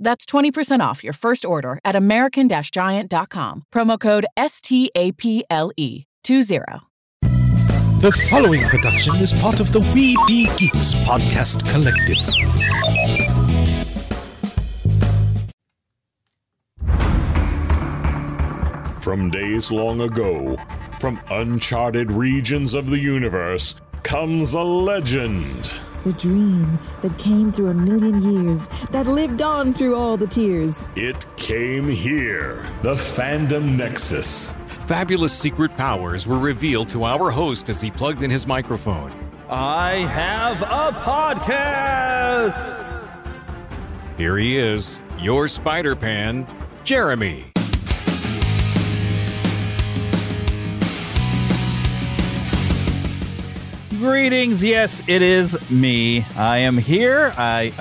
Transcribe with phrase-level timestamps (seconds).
[0.00, 3.64] That's 20% off your first order at American Giant.com.
[3.72, 6.04] Promo code STAPLE20.
[8.00, 12.18] The following production is part of the We Be Geeks podcast collective.
[19.02, 20.56] From days long ago,
[21.00, 25.72] from uncharted regions of the universe, comes a legend.
[26.08, 30.88] The dream that came through a million years, that lived on through all the tears.
[30.96, 34.54] It came here, the Fandom Nexus.
[34.86, 39.12] Fabulous secret powers were revealed to our host as he plugged in his microphone.
[39.50, 42.86] I have a podcast!
[44.16, 46.46] Here he is, your Spider Pan,
[46.84, 47.44] Jeremy.
[53.98, 54.62] Greetings.
[54.62, 56.24] Yes, it is me.
[56.36, 57.34] I am here.
[57.36, 57.72] I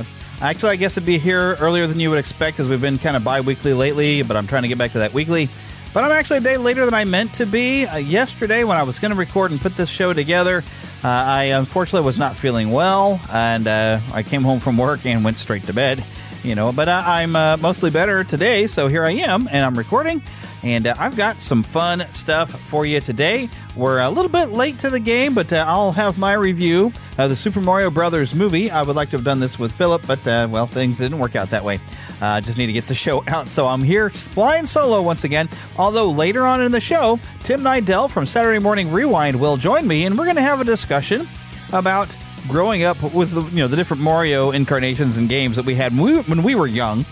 [0.41, 3.15] actually, I guess I'd be here earlier than you would expect because we've been kind
[3.15, 5.47] of bi-weekly lately, but I'm trying to get back to that weekly.
[5.93, 7.85] But I'm actually a day later than I meant to be.
[7.85, 10.63] Uh, yesterday, when I was going to record and put this show together,
[11.03, 15.23] uh, I unfortunately was not feeling well, and uh, I came home from work and
[15.23, 16.03] went straight to bed.
[16.43, 19.77] You know, but uh, I'm uh, mostly better today, so here I am, and I'm
[19.77, 20.23] recording.
[20.63, 23.49] And uh, I've got some fun stuff for you today.
[23.75, 27.29] We're a little bit late to the game, but uh, I'll have my review of
[27.29, 28.71] the Super Mario Brothers movie.
[28.71, 31.35] I would like to have done this with Philip, but uh, well, things didn't work
[31.35, 31.79] out that way.
[32.21, 35.23] I uh, just need to get the show out, so I'm here flying solo once
[35.23, 35.47] again.
[35.77, 40.05] Although later on in the show, Tim Nydell from Saturday Morning Rewind will join me,
[40.05, 41.27] and we're going to have a discussion
[41.71, 42.15] about
[42.47, 45.95] growing up with the, you know the different Mario incarnations and games that we had
[45.97, 47.05] when we, when we were young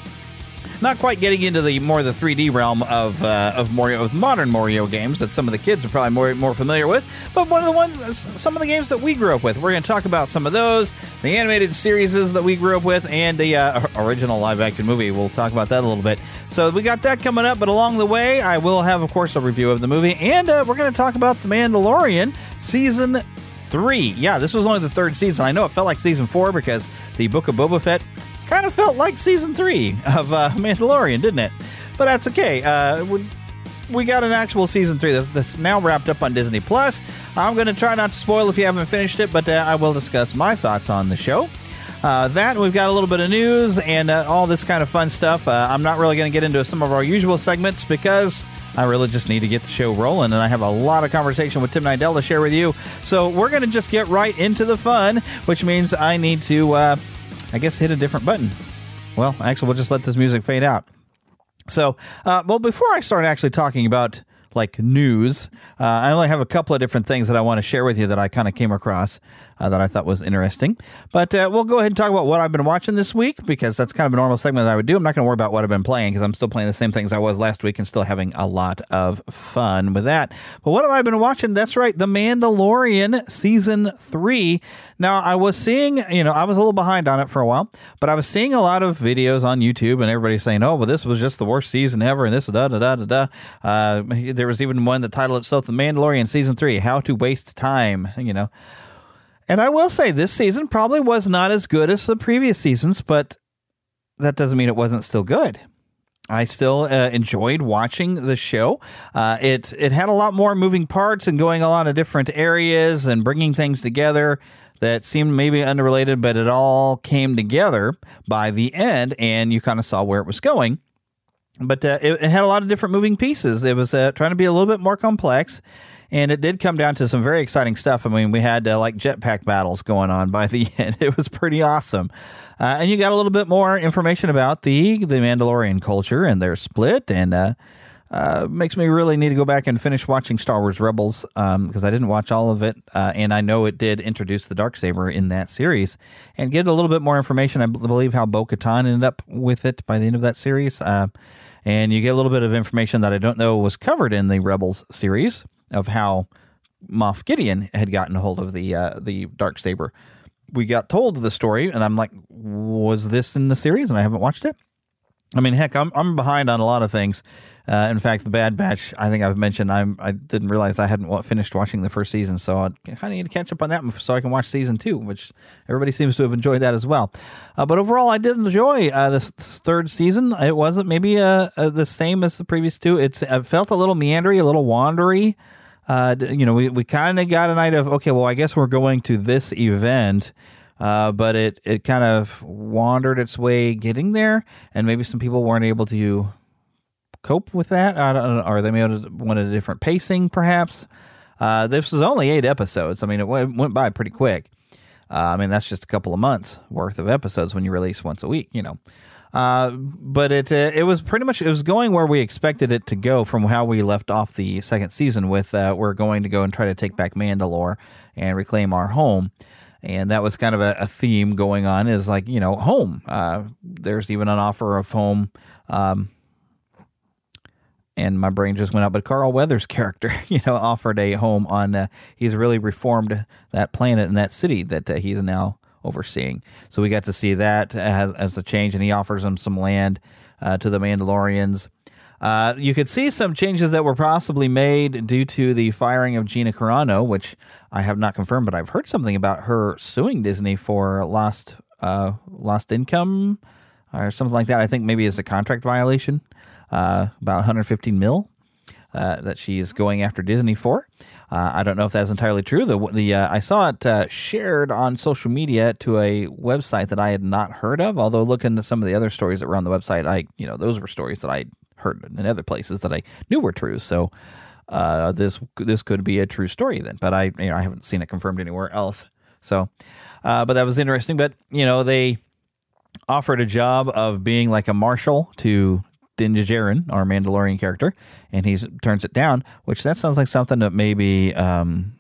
[0.82, 4.50] not quite getting into the more the 3D realm of uh, of Mario of modern
[4.50, 7.62] Mario games that some of the kids are probably more more familiar with, but one
[7.62, 7.96] of the ones
[8.42, 9.58] some of the games that we grew up with.
[9.58, 12.84] We're going to talk about some of those, the animated series that we grew up
[12.84, 15.12] with, and the uh, original live action movie.
[15.12, 16.20] We'll talk about that a little bit.
[16.50, 19.36] So we got that coming up, but along the way, I will have, of course,
[19.36, 23.24] a review of the movie, and uh, we're going to talk about the Mandalorian season
[23.70, 24.00] three.
[24.00, 25.46] Yeah, this was only the third season.
[25.46, 26.88] I know it felt like season four because
[27.18, 28.02] the Book of Boba Fett
[28.48, 31.52] kind of felt like season three of uh, Mandalorian, didn't it?
[31.98, 32.64] But that's okay.
[32.64, 33.26] Uh, we,
[33.90, 37.02] we got an actual season three that's, that's now wrapped up on Disney Plus.
[37.36, 39.76] I'm going to try not to spoil if you haven't finished it, but uh, I
[39.76, 41.50] will discuss my thoughts on the show.
[42.04, 44.90] Uh, that we've got a little bit of news and uh, all this kind of
[44.90, 45.48] fun stuff.
[45.48, 48.44] Uh, I'm not really going to get into some of our usual segments because
[48.78, 51.12] I really just need to get the show rolling, and I have a lot of
[51.12, 52.76] conversation with Tim Nydell to share with you.
[53.02, 56.74] So we're going to just get right into the fun, which means I need to
[56.74, 56.96] uh,
[57.54, 58.50] I guess hit a different button.
[59.16, 60.88] Well, actually, we'll just let this music fade out.
[61.70, 64.22] So, uh, well, before I start actually talking about
[64.54, 67.62] like news, uh, I only have a couple of different things that I want to
[67.62, 69.20] share with you that I kind of came across
[69.60, 70.78] uh, that I thought was interesting.
[71.12, 73.78] But uh, we'll go ahead and talk about what I've been watching this week because
[73.78, 74.96] that's kind of a normal segment that I would do.
[74.98, 76.74] I'm not going to worry about what I've been playing because I'm still playing the
[76.74, 80.34] same things I was last week and still having a lot of fun with that.
[80.64, 81.54] But what have I been watching?
[81.54, 84.62] That's right, The Mandalorian season three.
[85.00, 87.46] Now, I was seeing, you know, I was a little behind on it for a
[87.46, 87.70] while,
[88.00, 90.86] but I was seeing a lot of videos on YouTube and everybody saying, oh, well,
[90.86, 93.28] this was just the worst season ever and this, da, da, da, da, da.
[93.64, 94.04] Uh,
[94.34, 98.10] there was even one that titled itself The Mandalorian season three How to Waste Time,
[98.18, 98.50] you know.
[99.48, 103.02] And I will say this season probably was not as good as the previous seasons,
[103.02, 103.38] but
[104.18, 105.60] that doesn't mean it wasn't still good.
[106.28, 108.80] I still uh, enjoyed watching the show.
[109.14, 112.32] Uh, it it had a lot more moving parts and going a lot of different
[112.34, 114.40] areas and bringing things together
[114.80, 117.94] that seemed maybe unrelated, but it all came together
[118.28, 120.80] by the end, and you kind of saw where it was going.
[121.60, 123.64] But uh, it, it, had a lot of different moving pieces.
[123.64, 125.62] It was uh, trying to be a little bit more complex,
[126.16, 128.06] and it did come down to some very exciting stuff.
[128.06, 130.96] I mean, we had uh, like jetpack battles going on by the end.
[131.02, 132.10] It was pretty awesome.
[132.58, 136.42] Uh, and you got a little bit more information about the the Mandalorian culture and
[136.42, 137.54] their split, and uh,
[138.12, 141.84] uh, makes me really need to go back and finish watching Star Wars Rebels because
[141.84, 144.56] um, I didn't watch all of it, uh, and I know it did introduce the
[144.56, 145.98] dark saber in that series,
[146.38, 147.62] and get a little bit more information.
[147.62, 150.82] I believe how Bo Katan ended up with it by the end of that series,
[150.82, 151.08] uh,
[151.66, 154.30] and you get a little bit of information that I don't know was covered in
[154.30, 156.28] the Rebels series of how
[156.90, 159.94] Moff Gideon had gotten a hold of the uh, the dark saber
[160.52, 163.90] we got told the story, and I'm like, was this in the series?
[163.90, 164.56] And I haven't watched it.
[165.36, 167.24] I mean, heck, I'm I'm behind on a lot of things.
[167.68, 170.86] Uh, in fact, the Bad Batch, I think I've mentioned, I'm I didn't realize I
[170.86, 173.70] hadn't finished watching the first season, so I kind of need to catch up on
[173.70, 175.32] that so I can watch season two, which
[175.68, 177.12] everybody seems to have enjoyed that as well.
[177.58, 180.32] Uh, but overall, I did enjoy uh, this, this, third season.
[180.34, 182.98] It wasn't maybe uh, uh, the same as the previous two.
[183.00, 185.34] It's it felt a little meandery, a little wandery
[185.88, 188.56] uh, you know, we, we kind of got an idea of, okay, well, I guess
[188.56, 190.34] we're going to this event.
[190.78, 194.44] Uh, but it, it kind of wandered its way getting there,
[194.74, 196.34] and maybe some people weren't able to
[197.22, 197.98] cope with that.
[197.98, 200.86] I don't know, or they may have wanted a different pacing, perhaps.
[201.40, 203.04] Uh, this was only eight episodes.
[203.04, 204.50] I mean, it went, went by pretty quick.
[205.10, 208.04] Uh, I mean, that's just a couple of months worth of episodes when you release
[208.04, 208.78] once a week, you know.
[209.36, 212.86] Uh, but it uh, it was pretty much it was going where we expected it
[212.86, 216.30] to go from how we left off the second season with uh, we're going to
[216.30, 217.76] go and try to take back Mandalore
[218.16, 219.32] and reclaim our home.
[219.84, 223.02] And that was kind of a, a theme going on is like, you know, home.
[223.06, 225.32] Uh, there's even an offer of home.
[225.68, 226.12] Um,
[227.98, 228.94] and my brain just went out.
[228.94, 231.76] But Carl Weathers' character, you know, offered a home on.
[231.76, 236.44] Uh, he's really reformed that planet and that city that uh, he's now overseeing.
[236.70, 239.58] So we got to see that as, as a change, and he offers them some
[239.58, 240.00] land
[240.42, 241.70] uh, to the Mandalorians.
[242.22, 246.26] Uh, you could see some changes that were possibly made due to the firing of
[246.26, 247.36] Gina Carano, which
[247.72, 252.14] I have not confirmed, but I've heard something about her suing Disney for lost uh,
[252.28, 253.38] lost income
[253.94, 254.62] or something like that.
[254.62, 256.22] I think maybe as a contract violation,
[256.72, 258.30] uh, about 115 mil
[258.96, 260.88] uh, that she's going after Disney for.
[261.30, 262.66] Uh, I don't know if that's entirely true.
[262.66, 267.00] The the uh, I saw it uh, shared on social media to a website that
[267.00, 268.00] I had not heard of.
[268.00, 270.48] Although looking at some of the other stories that were on the website, I you
[270.48, 273.80] know those were stories that I heard in other places that I knew were true.
[273.80, 274.12] So
[274.70, 277.86] uh, this this could be a true story then, but I you know I haven't
[277.86, 279.04] seen it confirmed anywhere else.
[279.42, 279.70] So,
[280.24, 281.18] uh, but that was interesting.
[281.18, 282.20] But you know they
[283.10, 285.84] offered a job of being like a marshal to
[286.18, 287.94] Din Djarin, our Mandalorian character,
[288.32, 289.44] and he turns it down.
[289.66, 291.94] Which that sounds like something that maybe um,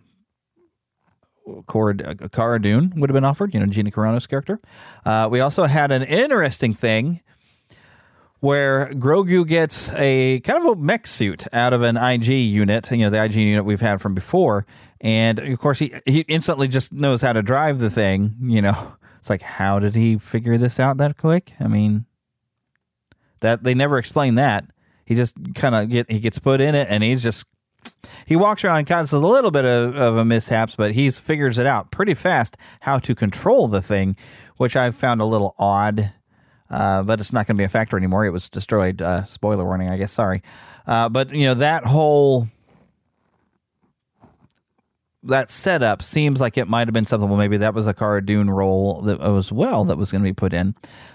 [1.67, 3.53] Cord, uh, Cara Dune would have been offered.
[3.53, 4.59] You know, Gina Carano's character.
[5.05, 7.21] Uh, we also had an interesting thing
[8.39, 12.89] where Grogu gets a kind of a mech suit out of an IG unit.
[12.91, 14.65] You know, the IG unit we've had from before,
[15.01, 18.35] and of course he he instantly just knows how to drive the thing.
[18.41, 21.53] You know, it's like how did he figure this out that quick?
[21.59, 22.05] I mean
[23.45, 24.65] that they never explain that.
[25.05, 27.45] He just kind of get he gets put in it, and he's just
[28.25, 31.59] he walks around and causes a little bit of, of a mishaps, but he figures
[31.59, 34.15] it out pretty fast how to control the thing,
[34.57, 36.11] which I found a little odd.
[36.67, 38.25] Uh, but it's not going to be a factor anymore.
[38.25, 38.99] It was destroyed.
[38.99, 40.11] Uh, spoiler warning, I guess.
[40.11, 40.41] Sorry,
[40.87, 42.49] uh, but you know that whole
[45.21, 47.29] that setup seems like it might have been something.
[47.29, 50.29] Well, maybe that was a Cara Dune role that as well that was going to
[50.29, 50.73] be put in,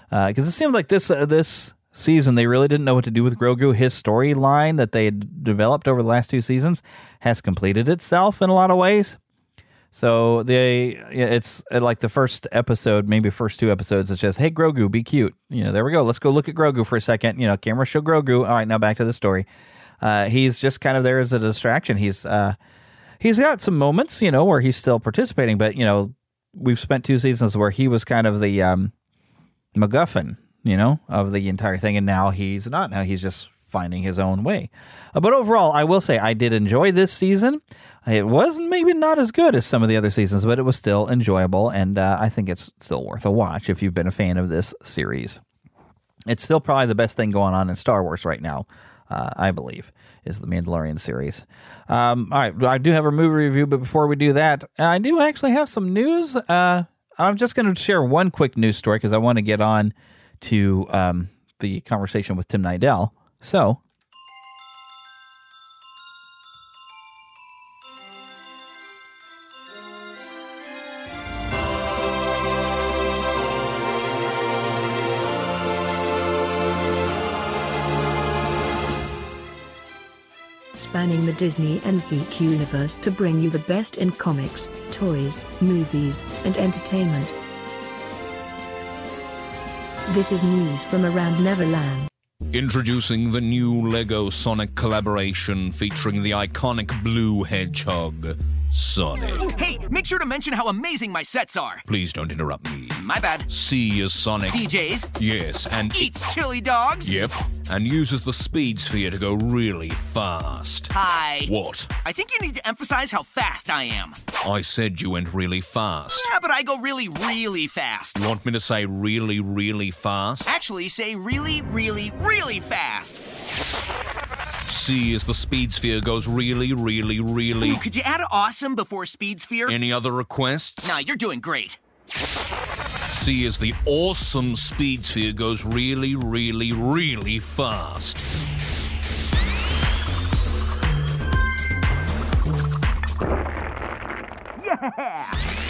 [0.09, 3.11] because uh, it seems like this uh, this season, they really didn't know what to
[3.11, 3.75] do with Grogu.
[3.75, 6.81] His storyline that they had developed over the last two seasons
[7.21, 9.17] has completed itself in a lot of ways.
[9.93, 14.09] So they, it's uh, like the first episode, maybe first two episodes.
[14.09, 15.35] It's just, hey Grogu, be cute.
[15.49, 16.01] You know, there we go.
[16.01, 17.39] Let's go look at Grogu for a second.
[17.39, 18.47] You know, camera show Grogu.
[18.47, 19.45] All right, now back to the story.
[20.01, 21.97] Uh, he's just kind of there as a distraction.
[21.97, 22.53] He's uh,
[23.19, 26.13] he's got some moments, you know, where he's still participating, but you know,
[26.53, 28.93] we've spent two seasons where he was kind of the um,
[29.75, 31.97] MacGuffin you know, of the entire thing.
[31.97, 32.91] And now he's not.
[32.91, 34.69] Now he's just finding his own way.
[35.15, 37.61] Uh, but overall, I will say I did enjoy this season.
[38.05, 40.75] It was maybe not as good as some of the other seasons, but it was
[40.75, 41.69] still enjoyable.
[41.69, 44.49] And uh, I think it's still worth a watch if you've been a fan of
[44.49, 45.39] this series.
[46.27, 48.67] It's still probably the best thing going on in Star Wars right now.
[49.09, 49.91] Uh, I believe,
[50.23, 51.45] is the Mandalorian series.
[51.89, 54.99] Um, all right, I do have a movie review, but before we do that, I
[54.99, 56.37] do actually have some news.
[56.37, 56.83] Uh,
[57.17, 59.93] I'm just going to share one quick news story because I want to get on
[60.41, 61.29] to um,
[61.59, 63.11] the conversation with Tim Nydell.
[63.39, 63.81] So
[80.91, 86.21] spanning the Disney and geek universe to bring you the best in comics, toys, movies,
[86.43, 87.33] and entertainment.
[90.13, 92.09] This is news from around Neverland.
[92.51, 98.37] Introducing the new LEGO Sonic collaboration featuring the iconic blue hedgehog,
[98.71, 99.33] Sonic.
[99.37, 101.81] Oh, hey, make sure to mention how amazing my sets are.
[101.85, 102.87] Please don't interrupt me.
[103.03, 103.51] My bad.
[103.51, 104.53] C is Sonic.
[104.53, 105.17] DJs.
[105.19, 107.09] Yes, and Eats chili dogs.
[107.09, 107.31] Yep,
[107.69, 110.87] and uses the speed sphere to go really fast.
[110.93, 111.45] Hi.
[111.49, 111.85] What?
[112.05, 114.13] I think you need to emphasize how fast I am.
[114.45, 116.21] I said you went really fast.
[116.31, 118.19] Yeah, but I go really, really fast.
[118.19, 120.47] You want me to say really, really fast?
[120.47, 123.21] Actually, say really, really, really fast.
[124.71, 127.71] C is the speed sphere goes really, really, really.
[127.71, 129.69] Ooh, could you add awesome before speed sphere?
[129.69, 130.87] Any other requests?
[130.87, 131.77] Nah, you're doing great.
[132.07, 138.17] C is the awesome speed sphere goes really, really, really fast.
[144.63, 145.67] Yeah!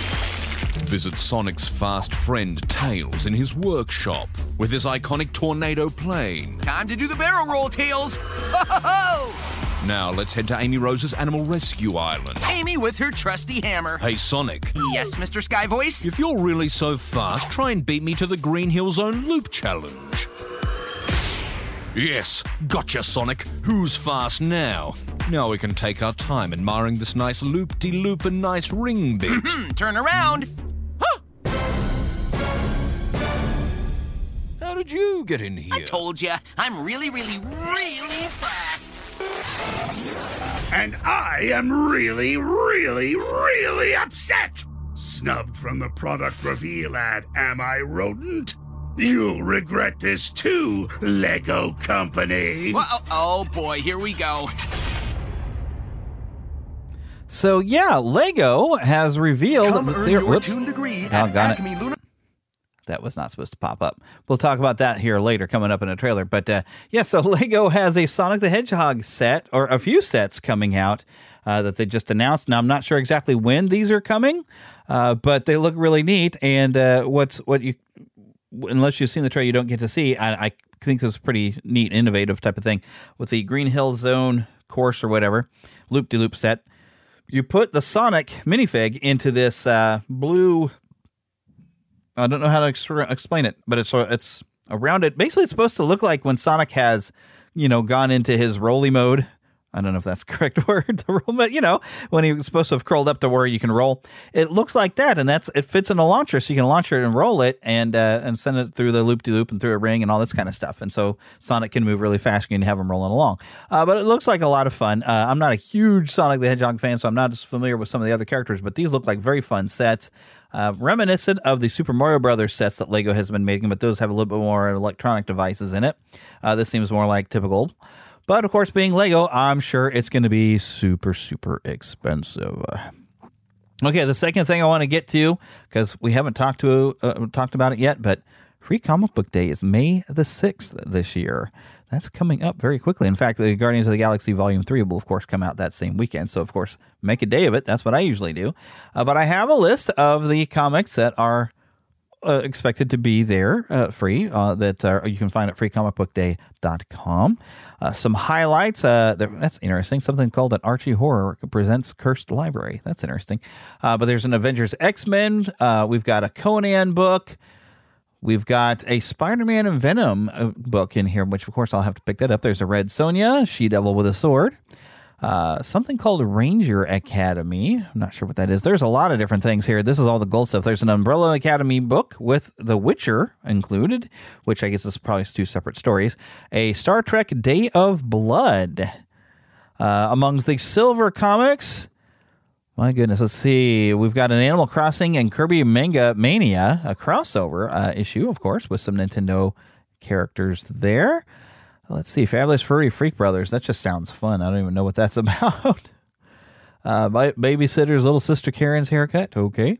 [0.91, 6.59] Visit Sonic's fast friend Tails in his workshop with his iconic tornado plane.
[6.59, 8.17] Time to do the barrel roll, Tails.
[8.17, 9.87] Ho, ho, ho!
[9.87, 12.41] Now let's head to Amy Rose's Animal Rescue Island.
[12.49, 13.99] Amy with her trusty hammer.
[13.99, 14.69] Hey, Sonic.
[14.91, 15.41] Yes, Mr.
[15.41, 16.03] Sky Voice?
[16.05, 19.49] If you're really so fast, try and beat me to the Green Hill Zone Loop
[19.49, 20.27] Challenge.
[21.95, 23.43] Yes, gotcha, Sonic.
[23.63, 24.95] Who's fast now?
[25.29, 29.17] Now we can take our time admiring this nice loop de loop and nice ring
[29.17, 29.31] bit.
[29.31, 30.49] Mm-hmm, turn around.
[34.71, 35.73] How did you get in here?
[35.73, 39.21] I told you, I'm really, really, really fast.
[40.71, 44.63] And I am really, really, really upset!
[44.95, 48.55] Snubbed from the product reveal ad, Am I Rodent?
[48.97, 52.71] You'll regret this too, Lego Company.
[52.73, 54.47] Well, oh, oh boy, here we go.
[57.27, 60.45] So yeah, Lego has revealed Come that they're whoops.
[60.45, 61.59] tune degree at Doggone it.
[61.59, 61.95] Acme Luna.
[62.87, 64.01] That was not supposed to pop up.
[64.27, 66.25] We'll talk about that here later, coming up in a trailer.
[66.25, 70.39] But uh, yeah, so Lego has a Sonic the Hedgehog set, or a few sets
[70.39, 71.05] coming out
[71.45, 72.49] uh, that they just announced.
[72.49, 74.45] Now I'm not sure exactly when these are coming,
[74.89, 76.37] uh, but they look really neat.
[76.41, 77.75] And uh, what's what you,
[78.63, 80.15] unless you've seen the trailer, you don't get to see.
[80.15, 82.81] I, I think this is pretty neat, innovative type of thing
[83.17, 85.49] with the Green Hill Zone course or whatever
[85.89, 86.63] loop de loop set.
[87.27, 90.71] You put the Sonic minifig into this uh, blue
[92.17, 95.17] I don't know how to ex- explain it, but it's it's around it.
[95.17, 97.11] Basically, it's supposed to look like when Sonic has,
[97.53, 99.27] you know, gone into his roly mode.
[99.73, 101.03] I don't know if that's the correct word.
[101.07, 103.45] The roll, but you know, when he was supposed to have curled up to where
[103.45, 104.03] you can roll,
[104.33, 106.91] it looks like that, and that's it fits in a launcher, so you can launch
[106.91, 109.61] it and roll it, and uh, and send it through the loop de loop and
[109.61, 110.81] through a ring and all this kind of stuff.
[110.81, 112.47] And so Sonic can move really fast.
[112.47, 113.39] And you can have him rolling along.
[113.69, 115.03] Uh, but it looks like a lot of fun.
[115.03, 117.87] Uh, I'm not a huge Sonic the Hedgehog fan, so I'm not as familiar with
[117.87, 120.11] some of the other characters, but these look like very fun sets.
[120.53, 123.99] Uh, reminiscent of the Super Mario Brothers sets that Lego has been making, but those
[123.99, 125.97] have a little bit more electronic devices in it.
[126.43, 127.71] Uh, this seems more like typical.
[128.27, 132.63] But of course, being Lego, I'm sure it's going to be super, super expensive.
[133.83, 137.25] Okay, the second thing I want to get to because we haven't talked to uh,
[137.31, 138.21] talked about it yet, but
[138.59, 141.51] Free Comic Book Day is May the sixth this year.
[141.91, 143.07] That's coming up very quickly.
[143.07, 145.73] In fact, the Guardians of the Galaxy Volume 3 will, of course, come out that
[145.73, 146.29] same weekend.
[146.29, 147.65] So, of course, make a day of it.
[147.65, 148.55] That's what I usually do.
[148.95, 151.51] Uh, but I have a list of the comics that are
[152.25, 157.39] uh, expected to be there uh, free uh, that you can find at freecomicbookday.com.
[157.81, 158.85] Uh, some highlights.
[158.85, 159.99] Uh, that's interesting.
[159.99, 162.79] Something called an Archie Horror presents Cursed Library.
[162.83, 163.39] That's interesting.
[163.81, 165.47] Uh, but there's an Avengers X Men.
[165.87, 167.37] We've got a Conan book.
[168.23, 171.81] We've got a Spider Man and Venom uh, book in here, which of course I'll
[171.81, 172.41] have to pick that up.
[172.41, 174.57] There's a Red Sonja, She Devil with a Sword.
[175.21, 177.77] Uh, something called Ranger Academy.
[177.77, 178.61] I'm not sure what that is.
[178.61, 179.81] There's a lot of different things here.
[179.81, 180.63] This is all the gold stuff.
[180.63, 184.09] There's an Umbrella Academy book with The Witcher included,
[184.43, 186.15] which I guess is probably two separate stories.
[186.51, 188.91] A Star Trek Day of Blood.
[189.79, 191.89] Uh, amongst the silver comics,
[192.77, 193.93] my goodness, let's see.
[193.93, 198.69] We've got an Animal Crossing and Kirby Manga Mania, a crossover uh, issue, of course,
[198.69, 199.53] with some Nintendo
[199.99, 201.25] characters there.
[201.89, 202.25] Let's see.
[202.25, 203.51] Fabulous Furry Freak Brothers.
[203.51, 204.41] That just sounds fun.
[204.41, 205.89] I don't even know what that's about.
[206.83, 209.35] Uh, Babysitter's Little Sister Karen's Haircut.
[209.35, 209.77] Okay.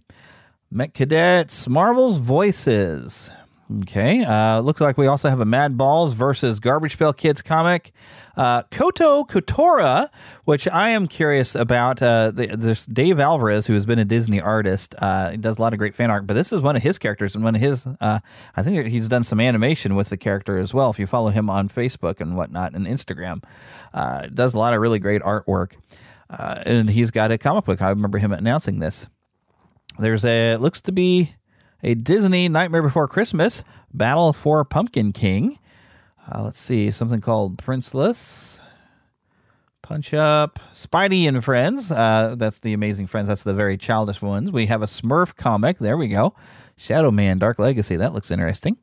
[0.70, 3.32] Mech Cadets, Marvel's Voices.
[3.80, 4.24] Okay.
[4.24, 7.94] Uh, looks like we also have a Madballs versus Garbage Pail Kids comic.
[8.36, 10.10] Uh, Koto Kotora,
[10.46, 12.02] which I am curious about.
[12.02, 14.96] Uh, the, there's Dave Alvarez, who has been a Disney artist.
[14.98, 16.98] Uh, he does a lot of great fan art, but this is one of his
[16.98, 17.88] characters and one of his.
[18.00, 18.20] Uh,
[18.56, 20.90] I think he's done some animation with the character as well.
[20.90, 23.44] If you follow him on Facebook and whatnot and Instagram,
[23.94, 25.74] uh, does a lot of really great artwork.
[26.30, 27.82] Uh, and he's got a comic book.
[27.82, 29.08] I remember him announcing this.
[30.00, 31.36] There's a looks to be
[31.84, 35.60] a Disney Nightmare Before Christmas Battle for Pumpkin King.
[36.32, 38.60] Uh, let's see, something called Princeless.
[39.82, 41.92] Punch Up, Spidey and Friends.
[41.92, 43.28] Uh, that's the Amazing Friends.
[43.28, 44.52] That's the very childish ones.
[44.52, 45.80] We have a Smurf comic.
[45.80, 46.34] There we go.
[46.78, 47.98] Shadow Man Dark Legacy.
[47.98, 48.78] That looks interesting.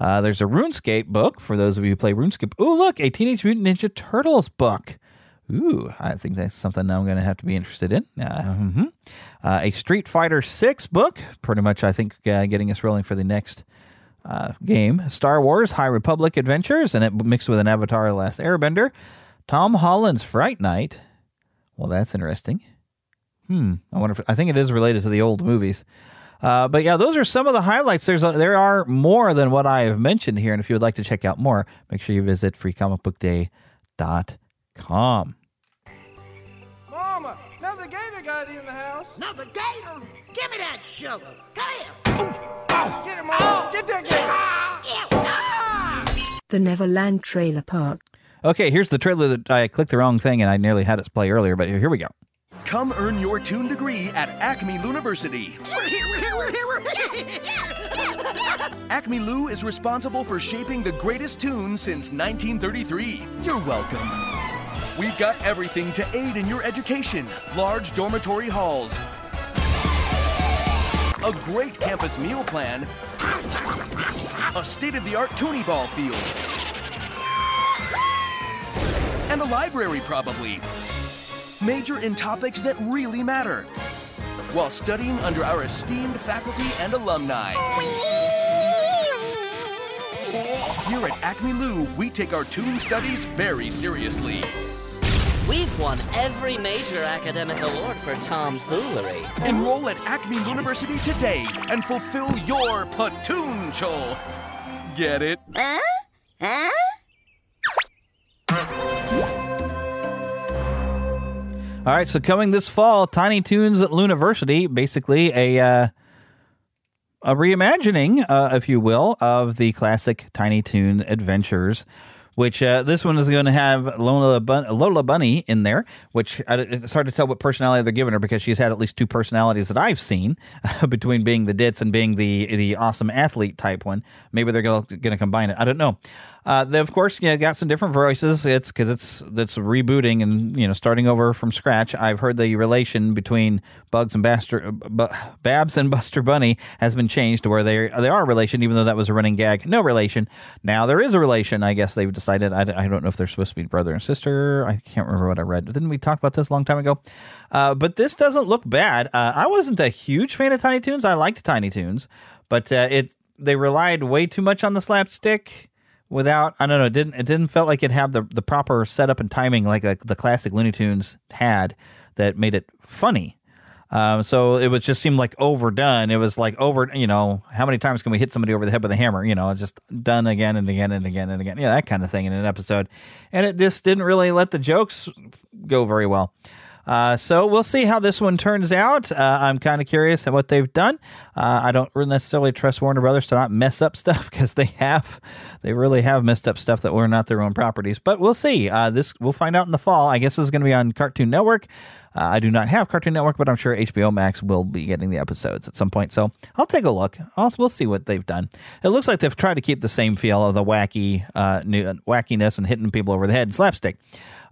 [0.00, 2.52] Uh, there's a RuneScape book for those of you who play RuneScape.
[2.58, 4.96] Oh, look, a Teenage Mutant Ninja Turtles book.
[5.50, 8.04] Ooh, I think that's something I'm going to have to be interested in.
[8.20, 8.84] Uh, mm-hmm.
[9.42, 13.14] uh, a Street Fighter Six book, pretty much, I think, uh, getting us rolling for
[13.14, 13.64] the next
[14.26, 15.08] uh, game.
[15.08, 18.90] Star Wars High Republic Adventures, and it mixed with an Avatar: Last Airbender.
[19.46, 21.00] Tom Holland's Fright Night.
[21.76, 22.60] Well, that's interesting.
[23.46, 23.74] Hmm.
[23.92, 25.84] I wonder if I think it is related to the old movies.
[26.42, 28.04] Uh, but yeah, those are some of the highlights.
[28.04, 30.82] There's a, there are more than what I have mentioned here, and if you would
[30.82, 35.34] like to check out more, make sure you visit freecomicbookday.com.
[38.28, 39.16] Mama, another got in the house.
[39.16, 40.02] Another gator?
[40.34, 41.24] Give me that sugar.
[41.54, 41.94] Come here.
[43.04, 43.72] Get him, Mom.
[43.72, 44.28] Get that gator.
[46.50, 48.00] The Neverland Trailer Park.
[48.44, 51.12] Okay, here's the trailer that I clicked the wrong thing and I nearly had it
[51.12, 52.08] play earlier, but here we go.
[52.64, 55.58] Come earn your tune degree at Acme Looniversity.
[55.74, 56.80] We're here, we're here, we're here, we're
[57.24, 57.40] here.
[58.90, 63.26] Acme Lu is responsible for shaping the greatest tune since 1933.
[63.40, 64.57] You're welcome.
[64.98, 67.24] We've got everything to aid in your education
[67.56, 68.98] large dormitory halls,
[71.24, 72.82] a great campus meal plan,
[74.56, 76.16] a state of the art Toonie Ball field,
[79.30, 80.60] and a library, probably.
[81.64, 83.62] Major in topics that really matter
[84.52, 87.52] while studying under our esteemed faculty and alumni.
[90.88, 94.42] Here at Acme Lu, we take our tune studies very seriously.
[95.48, 99.22] We've won every major academic award for tomfoolery.
[99.46, 104.14] Enroll at Acme Looniversity today and fulfill your potential.
[104.94, 105.38] Get it?
[105.56, 105.78] Huh?
[106.38, 106.70] Huh?
[111.86, 115.88] All right, so coming this fall, Tiny Toons at University, basically a uh,
[117.24, 121.86] a reimagining, uh, if you will, of the classic Tiny Toon adventures.
[122.38, 126.40] Which uh, this one is going to have Lola, Bun- Lola Bunny in there, which
[126.46, 128.96] I, it's hard to tell what personality they're giving her because she's had at least
[128.96, 130.36] two personalities that I've seen
[130.88, 134.04] between being the ditz and being the the awesome athlete type one.
[134.30, 135.56] Maybe they're going to combine it.
[135.58, 135.98] I don't know.
[136.48, 138.46] Uh, they of course you know, got some different voices.
[138.46, 141.94] It's because it's it's rebooting and you know starting over from scratch.
[141.94, 147.06] I've heard the relation between Bugs and Baster, B- Babs and Buster Bunny has been
[147.06, 149.66] changed to where they they are a relation, even though that was a running gag.
[149.68, 150.26] No relation.
[150.62, 151.62] Now there is a relation.
[151.62, 152.54] I guess they've decided.
[152.54, 154.64] I, I don't know if they're supposed to be brother and sister.
[154.66, 155.66] I can't remember what I read.
[155.66, 156.98] Didn't we talk about this a long time ago?
[157.52, 159.08] Uh, but this doesn't look bad.
[159.08, 161.04] Uh, I wasn't a huge fan of Tiny Toons.
[161.04, 162.08] I liked Tiny Toons,
[162.48, 165.68] but uh, it they relied way too much on the slapstick
[166.08, 168.84] without I don't know, it didn't it didn't felt like it had the the proper
[168.84, 171.76] setup and timing like the, the classic Looney Tunes had
[172.16, 173.38] that made it funny.
[173.90, 176.10] Um, so it was just seemed like overdone.
[176.10, 178.70] It was like over, you know, how many times can we hit somebody over the
[178.70, 179.24] head with a hammer?
[179.24, 181.56] You know, just done again and again and again and again.
[181.56, 182.88] Yeah, that kind of thing in an episode,
[183.32, 185.08] and it just didn't really let the jokes
[185.66, 186.34] go very well.
[186.88, 189.12] Uh, so we'll see how this one turns out.
[189.12, 190.98] Uh, I'm kind of curious at what they've done.
[191.36, 195.20] Uh, I don't necessarily trust Warner Brothers to not mess up stuff because they have,
[195.60, 197.98] they really have messed up stuff that were not their own properties.
[197.98, 198.70] But we'll see.
[198.70, 200.08] Uh, this we'll find out in the fall.
[200.08, 201.66] I guess this is going to be on Cartoon Network.
[202.16, 205.10] Uh, I do not have Cartoon Network, but I'm sure HBO Max will be getting
[205.10, 206.10] the episodes at some point.
[206.10, 207.18] So I'll take a look.
[207.36, 208.48] I'll, we'll see what they've done.
[208.82, 211.84] It looks like they've tried to keep the same feel of the wacky, uh, new,
[212.08, 213.98] wackiness and hitting people over the head and slapstick.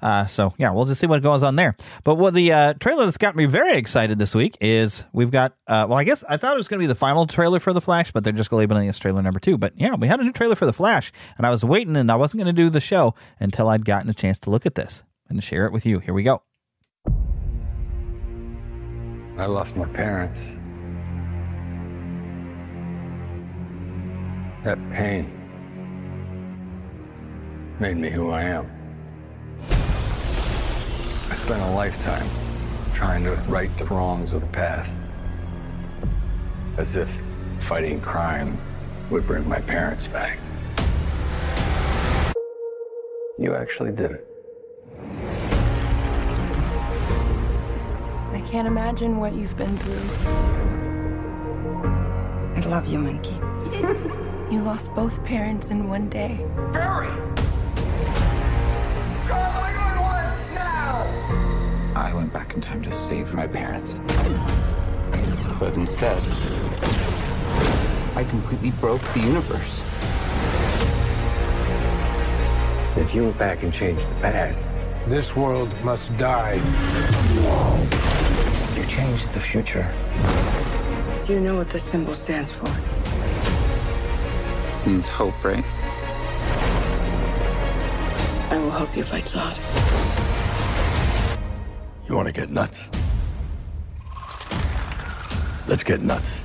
[0.03, 1.77] Uh, so yeah, we'll just see what goes on there.
[2.05, 5.53] But what the uh, trailer that's got me very excited this week is we've got.
[5.67, 7.73] Uh, well, I guess I thought it was going to be the final trailer for
[7.73, 9.59] the Flash, but they're just labeling it as trailer number two.
[9.59, 12.11] But yeah, we had a new trailer for the Flash, and I was waiting, and
[12.11, 14.75] I wasn't going to do the show until I'd gotten a chance to look at
[14.75, 15.99] this and share it with you.
[15.99, 16.43] Here we go.
[19.39, 20.41] I lost my parents.
[24.65, 25.31] That pain
[27.79, 28.76] made me who I am.
[31.37, 32.27] I spent a lifetime
[32.95, 34.97] trying to right the wrongs of the past.
[36.79, 37.11] As if
[37.61, 38.57] fighting crime
[39.11, 40.39] would bring my parents back.
[43.39, 44.27] You actually did it.
[48.33, 50.09] I can't imagine what you've been through.
[52.57, 53.39] I love you, Monkey.
[54.49, 56.47] You lost both parents in one day.
[56.73, 57.11] Barry!
[61.97, 63.99] I went back in time to save my parents.
[65.59, 66.21] But instead,
[68.15, 69.81] I completely broke the universe.
[72.99, 74.67] If you went back and changed the past,
[75.09, 76.61] This world must die.
[78.77, 79.91] you changed the future.
[81.27, 82.69] Do you know what this symbol stands for?
[84.83, 85.65] It Means hope, right?
[88.51, 90.06] I will help you fight Zod.
[92.09, 92.89] You want to get nuts?
[95.67, 96.41] Let's get nuts.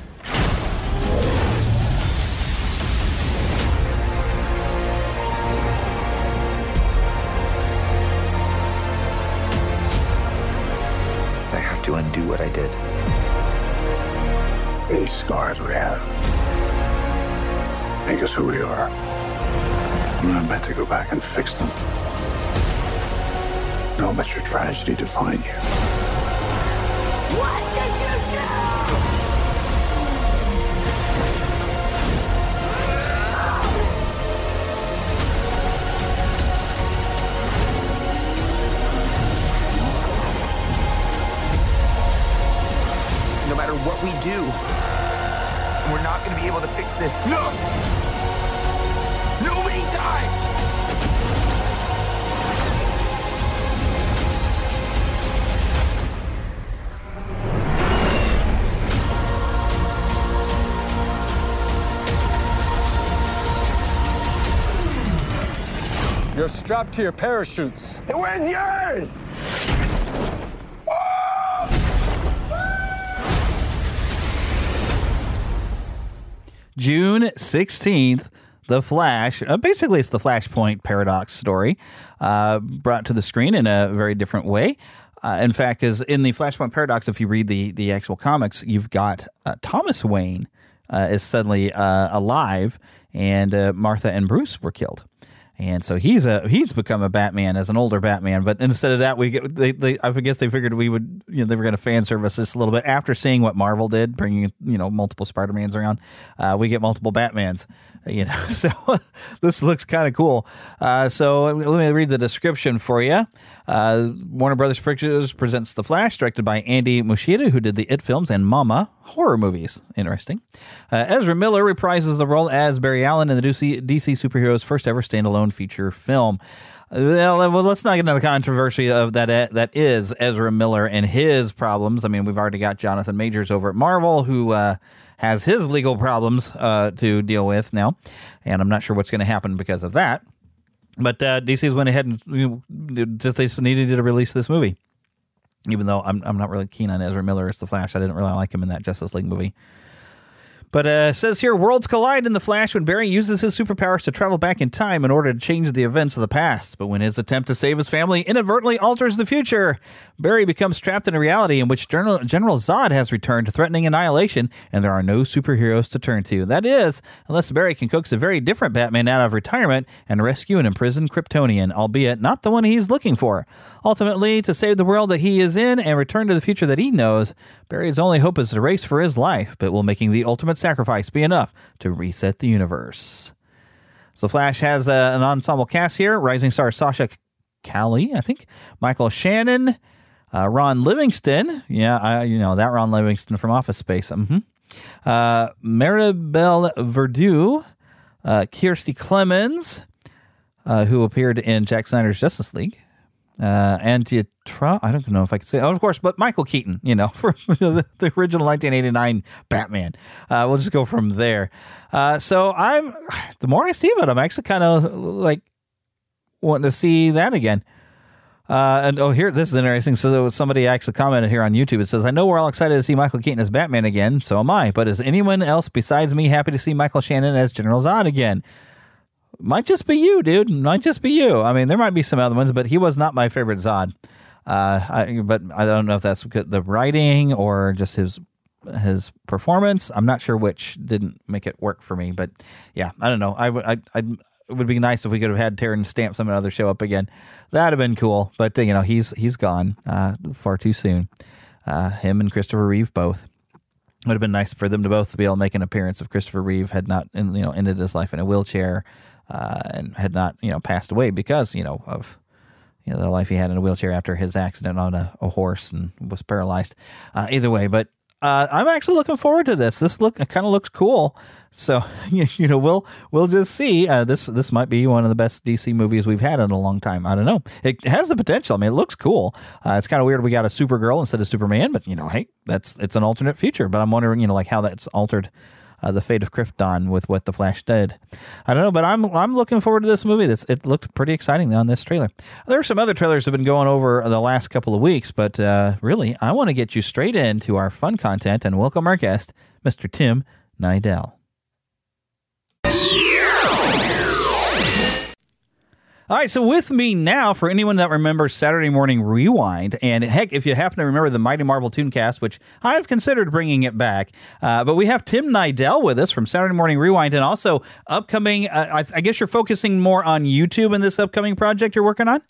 [11.54, 12.72] I have to undo what I did.
[14.90, 16.02] These scars we have
[18.08, 18.90] make us who we are.
[20.24, 21.70] We're not meant to go back and fix them.
[23.98, 25.54] Don't let your tragedy define you.
[27.38, 28.48] What did you do?
[43.50, 44.42] No matter what we do,
[45.92, 47.14] we're not going to be able to fix this.
[47.28, 48.01] No!
[66.72, 67.98] You're strapped to your parachutes.
[68.08, 69.18] Where's yours?
[76.78, 78.30] June 16th,
[78.68, 79.44] The Flash.
[79.46, 81.78] Uh, basically, it's the Flashpoint paradox story
[82.22, 84.78] uh, brought to the screen in a very different way.
[85.22, 88.64] Uh, in fact, is in the Flashpoint paradox, if you read the the actual comics,
[88.66, 90.48] you've got uh, Thomas Wayne
[90.90, 92.80] uh, is suddenly uh, alive,
[93.14, 95.04] and uh, Martha and Bruce were killed.
[95.62, 99.00] And so he's a he's become a Batman as an older Batman, but instead of
[99.00, 101.62] that, we get they, they I guess they figured we would you know they were
[101.62, 104.80] going to fan service this a little bit after seeing what Marvel did, bringing you
[104.80, 106.00] know multiple Spider Mans around.
[106.40, 107.68] Uh, we get multiple Batmans,
[108.06, 108.36] you know.
[108.52, 108.70] So
[109.42, 110.46] this looks kind of cool.
[110.80, 113.26] Uh, so let me read the description for you.
[113.68, 118.02] Uh, Warner Brothers Pictures presents The Flash, directed by Andy Muschietti, who did the It
[118.02, 119.82] films and Mama horror movies.
[119.96, 120.42] Interesting.
[120.92, 124.88] Uh, Ezra Miller reprises the role as Barry Allen in the DC, DC superheroes' first
[124.88, 126.40] ever standalone feature film.
[126.92, 129.30] Uh, Well, well, let's not get into the controversy of that.
[129.30, 132.06] uh, That is Ezra Miller and his problems.
[132.06, 134.76] I mean, we've already got Jonathan Majors over at Marvel, who uh,
[135.22, 137.96] has his legal problems uh, to deal with now,
[138.44, 140.24] and I'm not sure what's going to happen because of that.
[140.98, 144.50] But uh, DC's went ahead and you know, just they just needed to release this
[144.50, 144.76] movie
[145.70, 147.96] even though I'm I'm not really keen on Ezra Miller as the Flash.
[147.96, 149.54] I didn't really like him in that Justice League movie.
[150.72, 154.12] But uh, says here, worlds collide in the Flash when Barry uses his superpowers to
[154.12, 156.78] travel back in time in order to change the events of the past.
[156.78, 159.80] But when his attempt to save his family inadvertently alters the future,
[160.22, 164.50] Barry becomes trapped in a reality in which General, General Zod has returned, threatening annihilation,
[164.72, 166.46] and there are no superheroes to turn to.
[166.46, 170.60] That is, unless Barry can coax a very different Batman out of retirement and rescue
[170.60, 173.48] an imprisoned Kryptonian, albeit not the one he's looking for.
[173.84, 176.80] Ultimately, to save the world that he is in and return to the future that
[176.80, 177.34] he knows,
[177.68, 181.10] Barry's only hope is to race for his life, but will making the ultimate sacrifice
[181.10, 183.34] be enough to reset the universe?
[184.14, 187.10] So Flash has uh, an ensemble cast here: rising star Sasha
[187.64, 188.46] Calle, I think,
[188.80, 189.78] Michael Shannon,
[190.34, 191.64] uh, Ron Livingston.
[191.68, 194.10] Yeah, I, you know that Ron Livingston from Office Space.
[194.10, 194.38] hmm
[195.06, 197.66] Uh, Maribel Verdú,
[198.24, 199.84] uh, Kiersey Clemons,
[200.66, 202.78] uh, who appeared in Zack Snyder's Justice League.
[203.40, 204.26] Uh, Antje
[204.62, 207.08] I don't know if I could say, oh, of course, but Michael Keaton, you know,
[207.16, 209.94] from the, the original 1989 Batman.
[210.30, 211.50] Uh, we'll just go from there.
[211.92, 212.94] Uh, so I'm,
[213.40, 215.42] the more I see of it, I'm actually kind of like
[216.42, 217.64] wanting to see that again.
[218.52, 219.96] Uh, and oh, here, this is interesting.
[219.96, 221.80] So somebody actually commented here on YouTube.
[221.80, 224.20] It says, I know we're all excited to see Michael Keaton as Batman again.
[224.20, 224.72] So am I.
[224.72, 228.44] But is anyone else besides me happy to see Michael Shannon as General Zod again?
[229.40, 230.50] Might just be you, dude.
[230.50, 231.40] Might just be you.
[231.42, 233.94] I mean, there might be some other ones, but he was not my favorite Zod.
[234.46, 238.20] Uh, I, but I don't know if that's the writing or just his
[238.82, 239.92] his performance.
[239.96, 242.32] I'm not sure which didn't make it work for me, but
[242.76, 243.34] yeah, I don't know.
[243.34, 244.04] I would I I
[244.52, 246.82] it would be nice if we could have had Terence Stamp some other show up
[246.82, 247.10] again.
[247.52, 251.10] That'd have been cool, but uh, you know he's he's gone uh, far too soon.
[251.66, 253.28] Uh, him and Christopher Reeve both.
[254.06, 256.10] Would have been nice for them to both be able to make an appearance if
[256.10, 258.84] Christopher Reeve had not, you know, ended his life in a wheelchair
[259.30, 262.18] uh, and had not, you know, passed away because, you know, of
[262.84, 265.30] you know the life he had in a wheelchair after his accident on a, a
[265.30, 266.74] horse and was paralyzed.
[267.14, 267.90] Uh, either way, but
[268.22, 269.80] uh, I'm actually looking forward to this.
[269.80, 271.18] This look kind of looks cool.
[271.52, 273.88] So you know we'll we'll just see.
[273.88, 276.60] Uh, this this might be one of the best DC movies we've had in a
[276.60, 277.06] long time.
[277.06, 277.44] I don't know.
[277.64, 278.56] It has the potential.
[278.56, 279.36] I mean, it looks cool.
[279.66, 282.10] Uh, it's kind of weird we got a Supergirl instead of Superman, but you know,
[282.10, 283.68] hey, that's it's an alternate future.
[283.68, 285.30] But I'm wondering, you know, like how that's altered
[285.82, 287.96] uh, the fate of Krypton with what the Flash did.
[288.46, 290.26] I don't know, but I'm I'm looking forward to this movie.
[290.26, 292.10] This it looked pretty exciting on this trailer.
[292.48, 295.12] There are some other trailers that have been going over the last couple of weeks,
[295.12, 298.88] but uh, really, I want to get you straight into our fun content and welcome
[298.88, 299.34] our guest,
[299.66, 299.92] Mr.
[299.92, 300.24] Tim
[300.62, 301.14] Nydell.
[306.12, 310.34] All right, so with me now, for anyone that remembers Saturday Morning Rewind, and heck,
[310.34, 314.12] if you happen to remember the Mighty Marvel Tooncast, which I've considered bringing it back,
[314.42, 318.50] uh, but we have Tim Nydell with us from Saturday Morning Rewind, and also upcoming.
[318.50, 322.10] Uh, I, I guess you're focusing more on YouTube in this upcoming project you're working
[322.10, 322.22] on.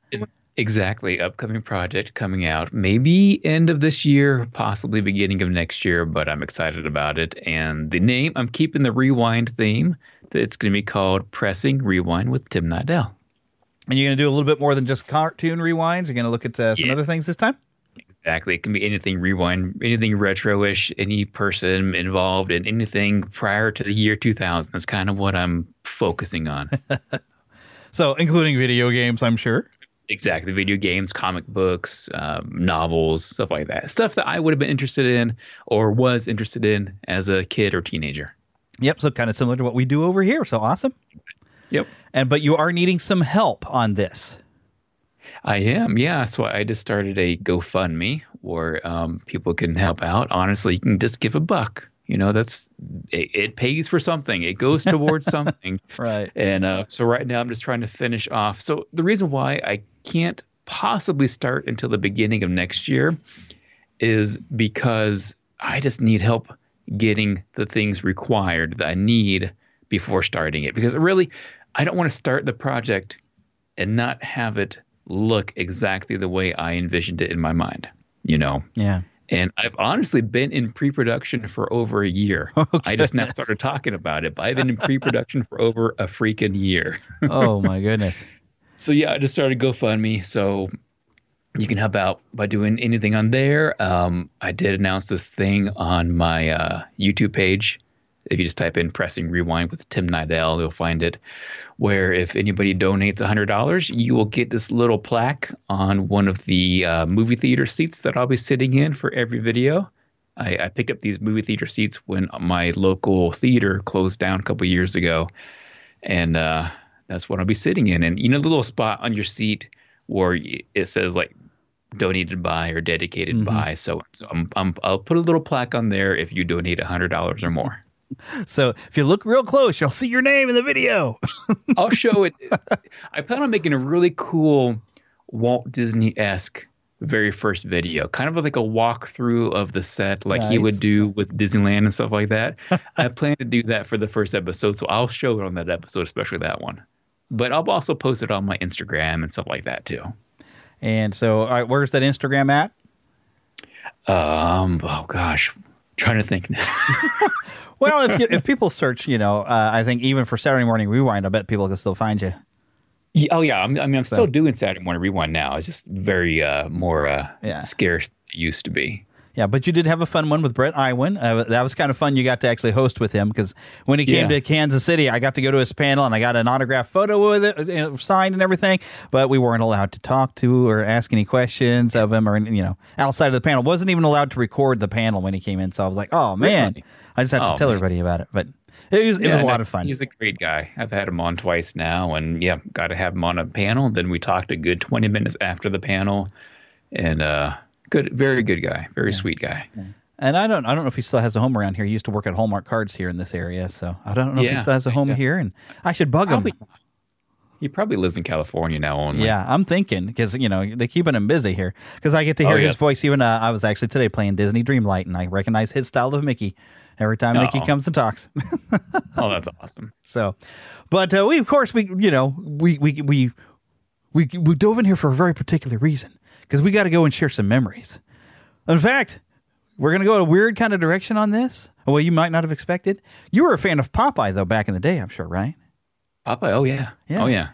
[0.57, 6.05] Exactly, upcoming project coming out maybe end of this year, possibly beginning of next year,
[6.05, 7.33] but I'm excited about it.
[7.47, 9.95] And the name, I'm keeping the rewind theme.
[10.33, 13.11] It's going to be called Pressing Rewind with Tim Nydell.
[13.89, 16.05] And you're going to do a little bit more than just cartoon rewinds.
[16.07, 16.93] You're going to look at uh, some Yeah.
[16.93, 17.57] other things this time.
[17.97, 18.55] Exactly.
[18.55, 23.91] It can be anything rewind, anything retro-ish, any person involved in anything prior to the
[23.91, 24.71] year 2000.
[24.71, 26.69] That's kind of what I'm focusing on.
[27.93, 29.69] So, including video games, I'm sure.
[30.07, 30.53] exactly.
[30.53, 33.89] Video games, comic books, um, novels, stuff like that.
[33.89, 35.35] Stuff that I would have been interested in
[35.67, 38.33] or was interested in as a kid or teenager.
[38.79, 39.01] Yep.
[39.01, 40.45] So, kind of similar to what we do over here.
[40.45, 40.93] So awesome.
[41.71, 41.87] Yep.
[42.13, 44.37] And but you are needing some help on this.
[45.43, 46.25] I am, yeah.
[46.25, 50.27] So I just started a GoFundMe where um, people can help out.
[50.29, 51.87] Honestly, you can just give a buck.
[52.05, 52.69] You know, that's
[53.09, 54.43] it, it pays for something.
[54.43, 55.79] It goes towards something.
[55.97, 56.29] Right.
[56.35, 58.61] And uh, so right now I'm just trying to finish off.
[58.61, 63.17] So the reason why I can't possibly start until the beginning of next year
[63.99, 66.51] is because I just need help
[66.97, 69.51] getting the things required that I need
[69.89, 70.75] before starting it.
[70.75, 71.29] Because really,
[71.75, 73.17] I don't want to start the project
[73.77, 77.89] and not have it look exactly the way I envisioned it in my mind,
[78.23, 78.63] you know?
[78.75, 79.01] Yeah.
[79.29, 82.51] And I've honestly been in pre production for over a year.
[82.85, 85.95] I just now started talking about it, but I've been in pre production for over
[85.97, 86.99] a freaking year.
[87.29, 88.25] oh my goodness.
[88.75, 90.25] So yeah, I just started GoFundMe.
[90.25, 90.69] So
[91.57, 93.81] you can help out by doing anything on there.
[93.81, 97.79] Um, I did announce this thing on my uh, YouTube page.
[98.29, 101.17] If you just type in "pressing rewind" with Tim Nydell, you'll find it.
[101.77, 106.43] Where if anybody donates hundred dollars, you will get this little plaque on one of
[106.45, 109.89] the uh, movie theater seats that I'll be sitting in for every video.
[110.37, 114.43] I, I picked up these movie theater seats when my local theater closed down a
[114.43, 115.27] couple years ago,
[116.03, 116.69] and uh,
[117.07, 118.03] that's what I'll be sitting in.
[118.03, 119.67] And you know the little spot on your seat
[120.05, 120.37] where
[120.75, 121.35] it says like
[121.97, 123.45] donated by or dedicated Mhm.
[123.45, 123.73] by.
[123.73, 127.09] So, so I'm, I'm, I'll put a little plaque on there if you donate hundred
[127.09, 127.83] dollars or more.
[128.45, 131.19] So if you look real close, you'll see your name in the video.
[131.77, 132.33] I'll show it.
[133.13, 134.81] I plan on making a really cool
[135.27, 136.65] Walt Disney esque
[137.01, 141.09] very first video, kind of like a walkthrough of the set, like he would do
[141.09, 142.55] with Disneyland and stuff like that.
[142.97, 145.69] I plan to do that for the first episode, so I'll show it on that
[145.69, 146.81] episode, especially that one.
[147.31, 150.03] But I'll also post it on my Instagram and stuff like that too.
[150.81, 152.71] And so, all right, where's that Instagram at?
[154.11, 154.79] Um.
[154.83, 155.53] Oh gosh,
[155.97, 156.65] trying to think now.
[157.79, 160.87] Well, if you, if people search, you know, uh, I think even for Saturday Morning
[160.87, 162.31] Rewind, I bet people can still find you.
[163.15, 165.55] Yeah, oh yeah, I'm, I mean, I'm So- still doing Saturday Morning Rewind now.
[165.55, 167.57] It's just very uh, more uh, Yeah.
[167.61, 169.03] scarce than it used to be.
[169.33, 171.17] Yeah, but you did have a fun one with Bret Iwan.
[171.17, 172.15] Uh, that was kind of fun.
[172.17, 174.35] You got to actually host with him because when he came Yeah.
[174.35, 176.91] to Kansas City, I got to go to his panel and I got an autographed
[176.91, 178.79] photo with it, you know, signed and everything.
[179.09, 182.61] But we weren't allowed to talk to or ask any questions of him or you
[182.61, 183.63] know outside of the panel.
[183.63, 185.71] wasn't even allowed to record the panel when he came in.
[185.71, 186.83] So I was like, oh man, Really?
[187.15, 187.77] I just have to Oh, tell man.
[187.77, 188.27] everybody about it.
[188.33, 188.47] But
[188.91, 189.85] it was it was a lot of fun.
[189.87, 190.69] He's a great guy.
[190.75, 193.89] I've had him on twice now, and yeah, got to have him on a panel.
[193.89, 196.27] Then we talked a good 20 minutes after the panel,
[196.91, 197.55] and uh,
[197.91, 199.69] good, very good guy, very sweet guy.
[200.17, 201.85] And I don't I don't know if he still has a home around here.
[201.85, 204.41] He used to work at Hallmark Cards here in this area, so I don't know
[204.43, 205.37] if he still has a home here.
[205.37, 205.51] And
[205.83, 206.47] I should bug him.
[207.59, 209.23] He probably lives in California now only.
[209.23, 212.43] Yeah, I'm thinking because you know they're keeping him busy here because I get to
[212.43, 212.67] hear Oh, yeah.
[212.69, 213.05] his voice.
[213.05, 216.23] Even uh, I was actually today playing Disney Dreamlight, and I recognize his style of
[216.23, 216.55] Mickey
[216.97, 217.65] every time Mickey Oh.
[217.65, 218.29] comes and talks.
[219.17, 219.91] Oh, that's awesome.
[220.03, 220.35] So,
[220.89, 223.31] but uh, we of course we you know we we we
[224.13, 226.17] we we dove in here for a very particular reason
[226.51, 228.01] because we got to go and share some memories.
[228.67, 229.21] In fact,
[229.77, 231.71] we're gonna go a weird kind of direction on this.
[231.85, 233.01] Well, you might not have expected.
[233.31, 235.55] You were a fan of Popeye though back in the day, I'm sure, right?
[236.27, 236.51] Popeye.
[236.51, 236.91] Oh yeah.
[237.07, 237.23] Yeah.
[237.23, 237.51] Oh yeah.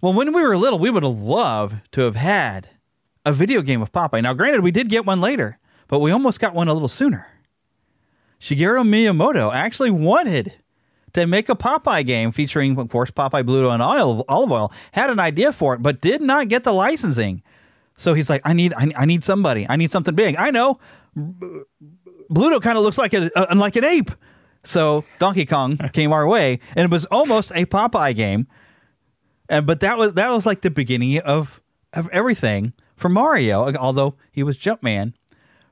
[0.00, 2.70] Well, when we were little, we would have loved to have had
[3.26, 4.22] a video game of Popeye.
[4.22, 7.26] Now, granted, we did get one later, but we almost got one a little sooner.
[8.40, 10.54] Shigeru Miyamoto actually wanted
[11.12, 14.72] to make a Popeye game featuring, of course, Popeye Bluto and olive, Olive Oyl.
[14.92, 17.42] Had an idea for it, but did not get the licensing.
[17.98, 19.66] So he's like, I need, I, I need somebody.
[19.68, 20.36] I need something big.
[20.36, 20.78] I know.
[22.30, 24.12] Bluto kind of looks like a, a like an ape.
[24.62, 28.46] So Donkey Kong came our way, and it was almost a Popeye game.
[29.48, 31.60] And but that was that was like the beginning of
[31.92, 33.74] of everything for Mario.
[33.74, 35.14] Although he was Jumpman,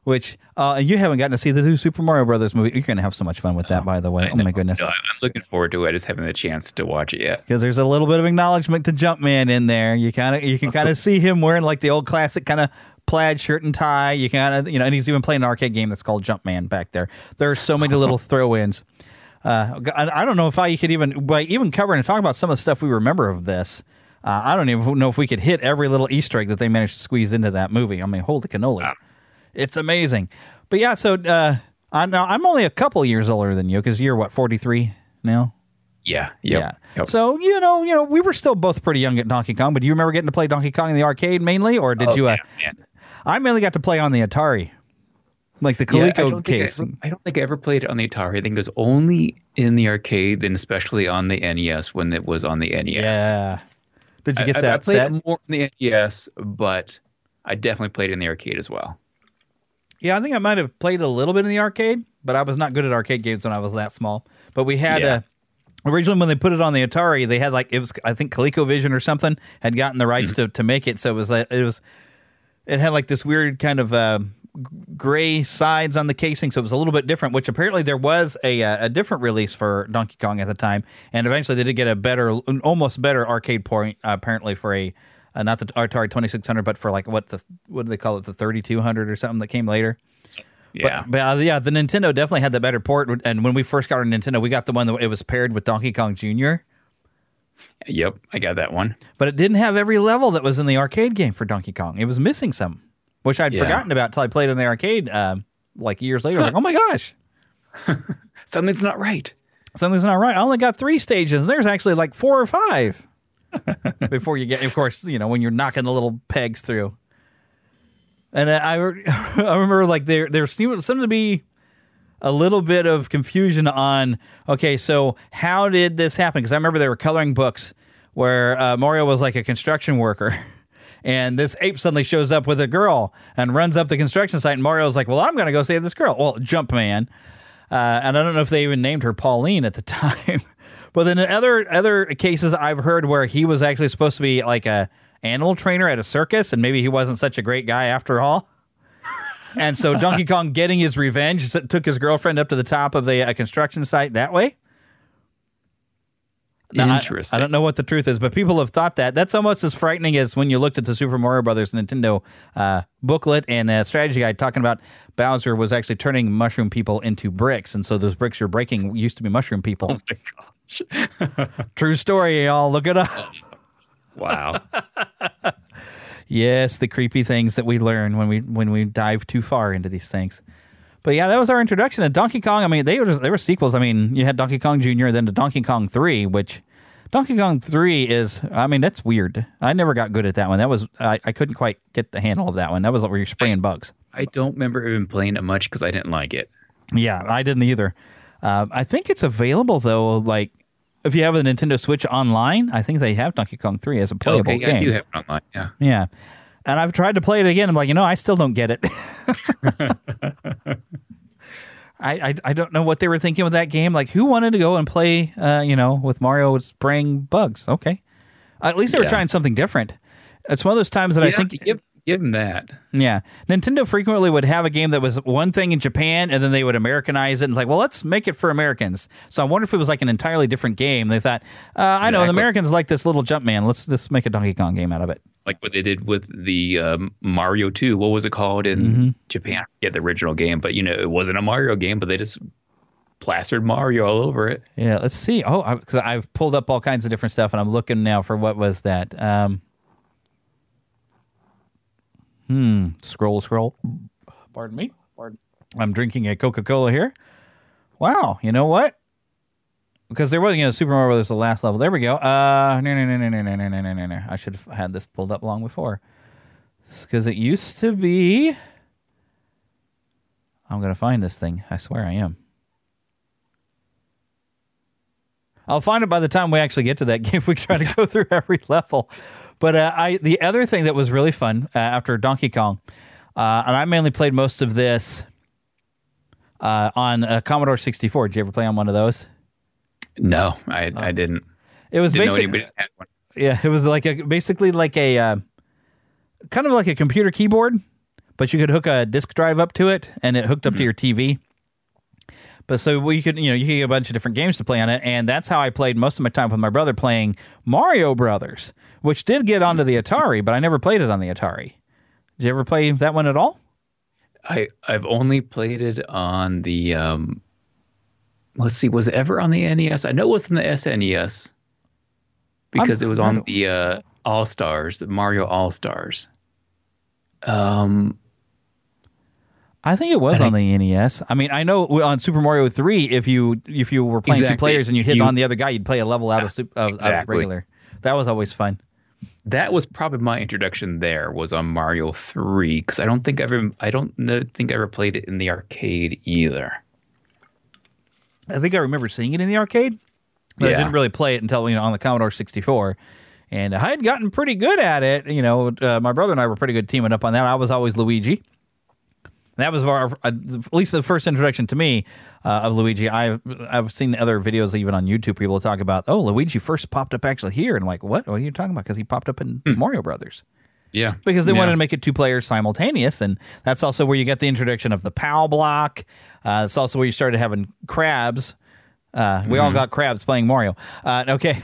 [0.06, 2.70] which uh, you haven't gotten to see the new Super Mario Brothers movie.
[2.72, 4.30] You're gonna have so much fun with that, by the way.
[4.32, 4.78] Oh my goodness!
[4.78, 5.88] No, I'm looking forward to it.
[5.88, 7.40] I just haven't had a chance to watch it yet.
[7.40, 9.96] Because there's a little bit of acknowledgement to Jumpman in there.
[9.96, 12.60] You kind of you can kind of see him wearing like the old classic kind
[12.60, 12.70] of
[13.06, 14.12] plaid shirt and tie.
[14.12, 16.68] You kind of you know, and he's even playing an arcade game that's called Jumpman
[16.68, 17.08] back there.
[17.38, 18.84] There are so many little throw-ins.
[19.42, 22.36] Uh, I, I don't know if I could even by even covering and talking about
[22.36, 23.82] some of the stuff we remember of this.
[24.22, 26.68] Uh, I don't even know if we could hit every little Easter egg that they
[26.68, 28.00] managed to squeeze into that movie.
[28.00, 28.94] I mean, hold holy cannoli,
[29.56, 30.28] it's amazing.
[30.68, 31.56] But yeah, so uh,
[31.92, 34.92] I, now I'm only a couple years older than you because you're what 43
[35.22, 35.54] now.
[36.04, 36.30] Yeah.
[36.42, 36.60] Yep.
[36.60, 36.72] Yeah.
[36.96, 37.08] Yep.
[37.08, 39.72] So you know, you know, we were still both pretty young at Donkey Kong.
[39.74, 42.08] But do you remember getting to play Donkey Kong in the arcade mainly, or did
[42.10, 42.28] Oh, you?
[42.28, 42.72] Uh, yeah.
[43.24, 44.70] I mainly got to play on the Atari,
[45.60, 46.80] like the Yeah, I Coleco don't I case.
[46.80, 48.38] ever- I don't think I ever played it on the Atari.
[48.38, 52.24] I think it was only in the arcade, and especially on the NES when it
[52.24, 52.94] was on the NES.
[53.02, 53.58] Yeah.
[54.22, 55.12] Did you get I, that I played set?
[55.12, 56.98] it more on the NES, but
[57.44, 58.96] I definitely played it in the arcade as well.
[60.00, 62.42] Yeah, I think I might have played a little bit in the arcade, but I
[62.42, 64.26] was not good at arcade games when I was that small.
[64.54, 65.14] But we had Yeah.
[65.14, 65.20] uh,
[65.90, 68.32] originally when they put it on the Atari, they had like it was I think
[68.35, 71.46] ColecoVision or something had gotten the rights to, to make it, so it was like
[71.50, 71.80] it was
[72.66, 74.18] it had like this weird kind of uh,
[74.96, 77.35] gray sides on the casing, so it was a little bit different.
[77.35, 80.82] Which apparently there was a uh, a different release for Donkey Kong at the time,
[81.12, 84.74] and eventually they did get a better, an almost better arcade point uh, apparently for
[84.74, 84.92] a.
[85.37, 87.96] Uh, not the Atari Twenty Six Hundred, but for like what the what do they
[87.96, 89.99] call it, the Thirty Two Hundred or something that came later.
[90.72, 91.03] Yeah.
[91.03, 93.09] But, but uh, yeah, the Nintendo definitely had the better port.
[93.25, 95.53] And when we first got our Nintendo, we got the one that it was paired
[95.55, 96.55] with Donkey Kong Jr.
[97.87, 98.96] Yep, I got that one.
[99.18, 101.99] But it didn't have every level that was in the arcade game for Donkey Kong.
[101.99, 102.83] It was missing some,
[103.22, 103.62] which I'd Yeah.
[103.62, 105.44] forgotten about until I played in the arcade um,
[105.77, 106.38] like years later.
[106.38, 107.14] Was like, oh my gosh,
[108.46, 109.33] Something's not right.
[109.77, 110.37] something's not right.
[110.37, 113.07] I only got three stages, and there's actually like four or five
[114.11, 116.96] before you get, of course, you know, when you're knocking the little pegs through.
[118.32, 118.74] And I, I
[119.37, 121.44] remember like there there seemed, seemed to be
[122.20, 126.40] a little bit of confusion on okay, so how did this happen?
[126.40, 127.72] Because I remember there were coloring books
[128.14, 130.38] where uh, Mario was like a construction worker.
[131.04, 134.54] And this ape suddenly shows up with a girl and runs up the construction site.
[134.54, 137.06] And Mario's like, "Well, I'm going to go save this girl." Well, Jumpman,
[137.70, 140.40] uh, and I don't know if they even named her Pauline at the time.
[140.96, 144.42] But then in other other cases, I've heard where he was actually supposed to be
[144.42, 144.88] like a
[145.22, 148.48] animal trainer at a circus, and maybe he wasn't such a great guy after all.
[149.59, 153.06] And so Donkey Kong getting his revenge took his girlfriend up to the top of
[153.06, 154.56] the uh, construction site that way.
[156.74, 157.35] Now, I- Interesting.
[157.37, 159.14] I, don't know what the truth is, but people have thought that.
[159.14, 162.22] That's almost as frightening as when you looked at the Super Mario Brothers Nintendo
[162.54, 164.78] uh, booklet and uh, strategy guide talking about
[165.16, 167.74] Bowser was actually turning mushroom people into bricks.
[167.74, 170.02] And so those bricks you're breaking used to be mushroom people.
[171.76, 172.70] True story, y'all.
[172.70, 173.33] Look it up.
[174.16, 174.61] Wow.
[176.29, 179.88] Yes, the creepy things that we learn when we when we dive too far into
[179.88, 180.42] these things.
[181.02, 182.64] But yeah, that was our introduction to Donkey Kong.
[182.64, 183.76] I mean, they were just, they were sequels.
[183.76, 185.11] I mean, you had Donkey Kong Jr.
[185.11, 186.62] then to Donkey Kong 3, which
[187.12, 189.46] Donkey Kong 3 is I mean, that's weird.
[189.61, 190.59] I never got good at that one.
[190.59, 192.83] That was I, I couldn't quite get the handle of that one.
[192.83, 193.92] That was where you're spraying bugs.
[194.12, 196.50] I don't remember even playing it much because I didn't like it.
[196.92, 197.94] Yeah, I didn't either.
[198.42, 200.18] Uh, I think it's available though.
[200.18, 200.50] Like
[201.06, 204.10] if you have a Nintendo Switch online, I think they have Donkey Kong 3 as
[204.10, 204.76] a playable okay, game.
[204.76, 205.40] I do have it online.
[205.54, 205.68] Yeah.
[205.78, 206.07] Yeah.
[206.66, 207.68] And I've tried to play it again.
[207.68, 208.80] I'm like, you know, I still don't get it.
[211.98, 213.92] I, I I don't know what they were thinking with that game.
[213.92, 217.68] Like, who wanted to go and play, uh, you know, with Mario spraying bugs?
[217.68, 218.02] Okay,
[218.61, 219.11] at least they were Yeah.
[219.11, 219.94] trying something different.
[220.48, 221.57] It's one of those times that I think.
[222.07, 222.70] Give them that.
[222.92, 226.52] Yeah, Nintendo frequently would have a game that was one thing in Japan, and then
[226.52, 229.09] they would Americanize it and like, well, let's make it for Americans.
[229.28, 231.09] So I wonder if it was like an entirely different game.
[231.09, 231.42] They thought,
[231.76, 233.66] uh, I know the Americans like this little Jumpman.
[233.66, 235.20] Let's let's make a Donkey Kong game out of it.
[235.44, 237.96] Like what they did with the um, Mario 2.
[237.96, 239.14] What was it called in Mhm.
[239.28, 239.64] Japan?
[239.76, 242.38] Forget the original game, but you know, it wasn't a Mario game, but they just
[243.20, 244.62] plastered Mario all over it.
[244.76, 245.42] Yeah, let's see.
[245.44, 248.36] Oh, because I've pulled up all kinds of different stuff, and I'm looking now for
[248.36, 249.20] what was that.
[249.20, 249.61] Um,
[252.49, 252.88] hmm.
[253.03, 253.76] Scroll, scroll.
[254.53, 254.92] Pardon me.
[255.16, 255.38] Pardon.
[255.78, 257.12] I'm drinking a Coca Cola here.
[257.99, 258.38] Wow.
[258.42, 258.99] You know what?
[260.09, 261.78] Because there was, you know, Super Mario Brothers, the last level.
[261.78, 262.16] There we go.
[262.16, 264.22] Uh, no, no, no, no, no, no, no, no, no, no, no.
[264.28, 266.01] I should have had this pulled up long before.
[267.03, 268.57] Because it used to be.
[270.70, 271.64] I'm gonna find this thing.
[271.70, 272.36] I swear I am.
[275.68, 277.42] I'll find it by the time we actually get to that game.
[277.47, 279.11] We try to go through every level.
[279.59, 282.80] But uh, I the other thing that was really fun uh, after Donkey Kong,
[283.36, 285.24] uh, and I mainly played most of this
[286.61, 288.28] uh, on a Commodore 64.
[288.28, 289.28] Did you ever play on one of those?
[290.18, 291.44] No, I I didn't.
[291.90, 293.09] It was Didn't basically anybody had one.
[293.36, 295.36] yeah, it was like a basically like a uh,
[296.50, 297.80] kind of like a computer keyboard,
[298.36, 300.82] but you could hook a disk drive up to it, and it hooked up to
[300.82, 301.38] your TV.
[302.68, 304.64] But so we could, you know, you could get a bunch of different games to
[304.64, 306.92] play on it, and that's how I played most of my time with my brother
[306.94, 311.20] playing Mario Brothers, which did get onto the Atari, but I never played it on
[311.20, 311.74] the Atari.
[312.38, 313.60] Did you ever play that one at all?
[314.48, 317.40] I I've only played it on the um
[318.56, 320.04] let's see, was it ever on the NES?
[320.04, 321.52] I know it was on the SNES
[322.70, 326.28] because I'm- it was on the uh All Stars, the Mario All Stars.
[327.42, 328.18] Um
[329.87, 331.22] I think it was on the NES.
[331.28, 334.57] I mean, I know on Super Mario Three, if you if you were playing two
[334.57, 336.53] players and you hit You- on the other guy, you'd play a level out of,
[336.53, 337.64] sup- of, of regular.
[338.03, 338.78] That was always fun.
[339.47, 343.45] that was probably my introduction there was on Mario 3 cuz I don't think I
[343.45, 344.12] ever I don't
[344.55, 346.72] think I ever played it in the arcade either.
[348.49, 349.99] I think I remember seeing it in the arcade,
[350.59, 352.97] but I didn't really play it until you know on the Commodore 64.
[353.53, 355.26] And I had gotten pretty good at it.
[355.28, 357.45] You know, uh, my brother and I were pretty good teaming up on that.
[357.47, 358.43] I was always Luigi.
[359.57, 362.04] That was our, uh, at least the first introduction to me
[362.44, 363.09] uh, of Luigi.
[363.09, 363.40] I've
[363.70, 365.38] I've seen other videos even on YouTube.
[365.38, 368.26] People talk about, oh, Luigi first popped up actually here, and I'm like, what?
[368.26, 368.84] What are you talking about?
[368.84, 370.44] Because he popped up in Mario Brothers
[370.92, 371.14] Yeah.
[371.24, 371.59] because they Yeah.
[371.59, 374.92] wanted to make it two players simultaneous, and that's also where you get the introduction
[374.92, 376.04] of the POW block.
[376.44, 378.54] Uh, it's also where you started having crabs.
[379.14, 379.74] Uh, we all Mhm.
[379.74, 380.76] got crabs playing Mario.
[381.02, 381.62] Uh, okay,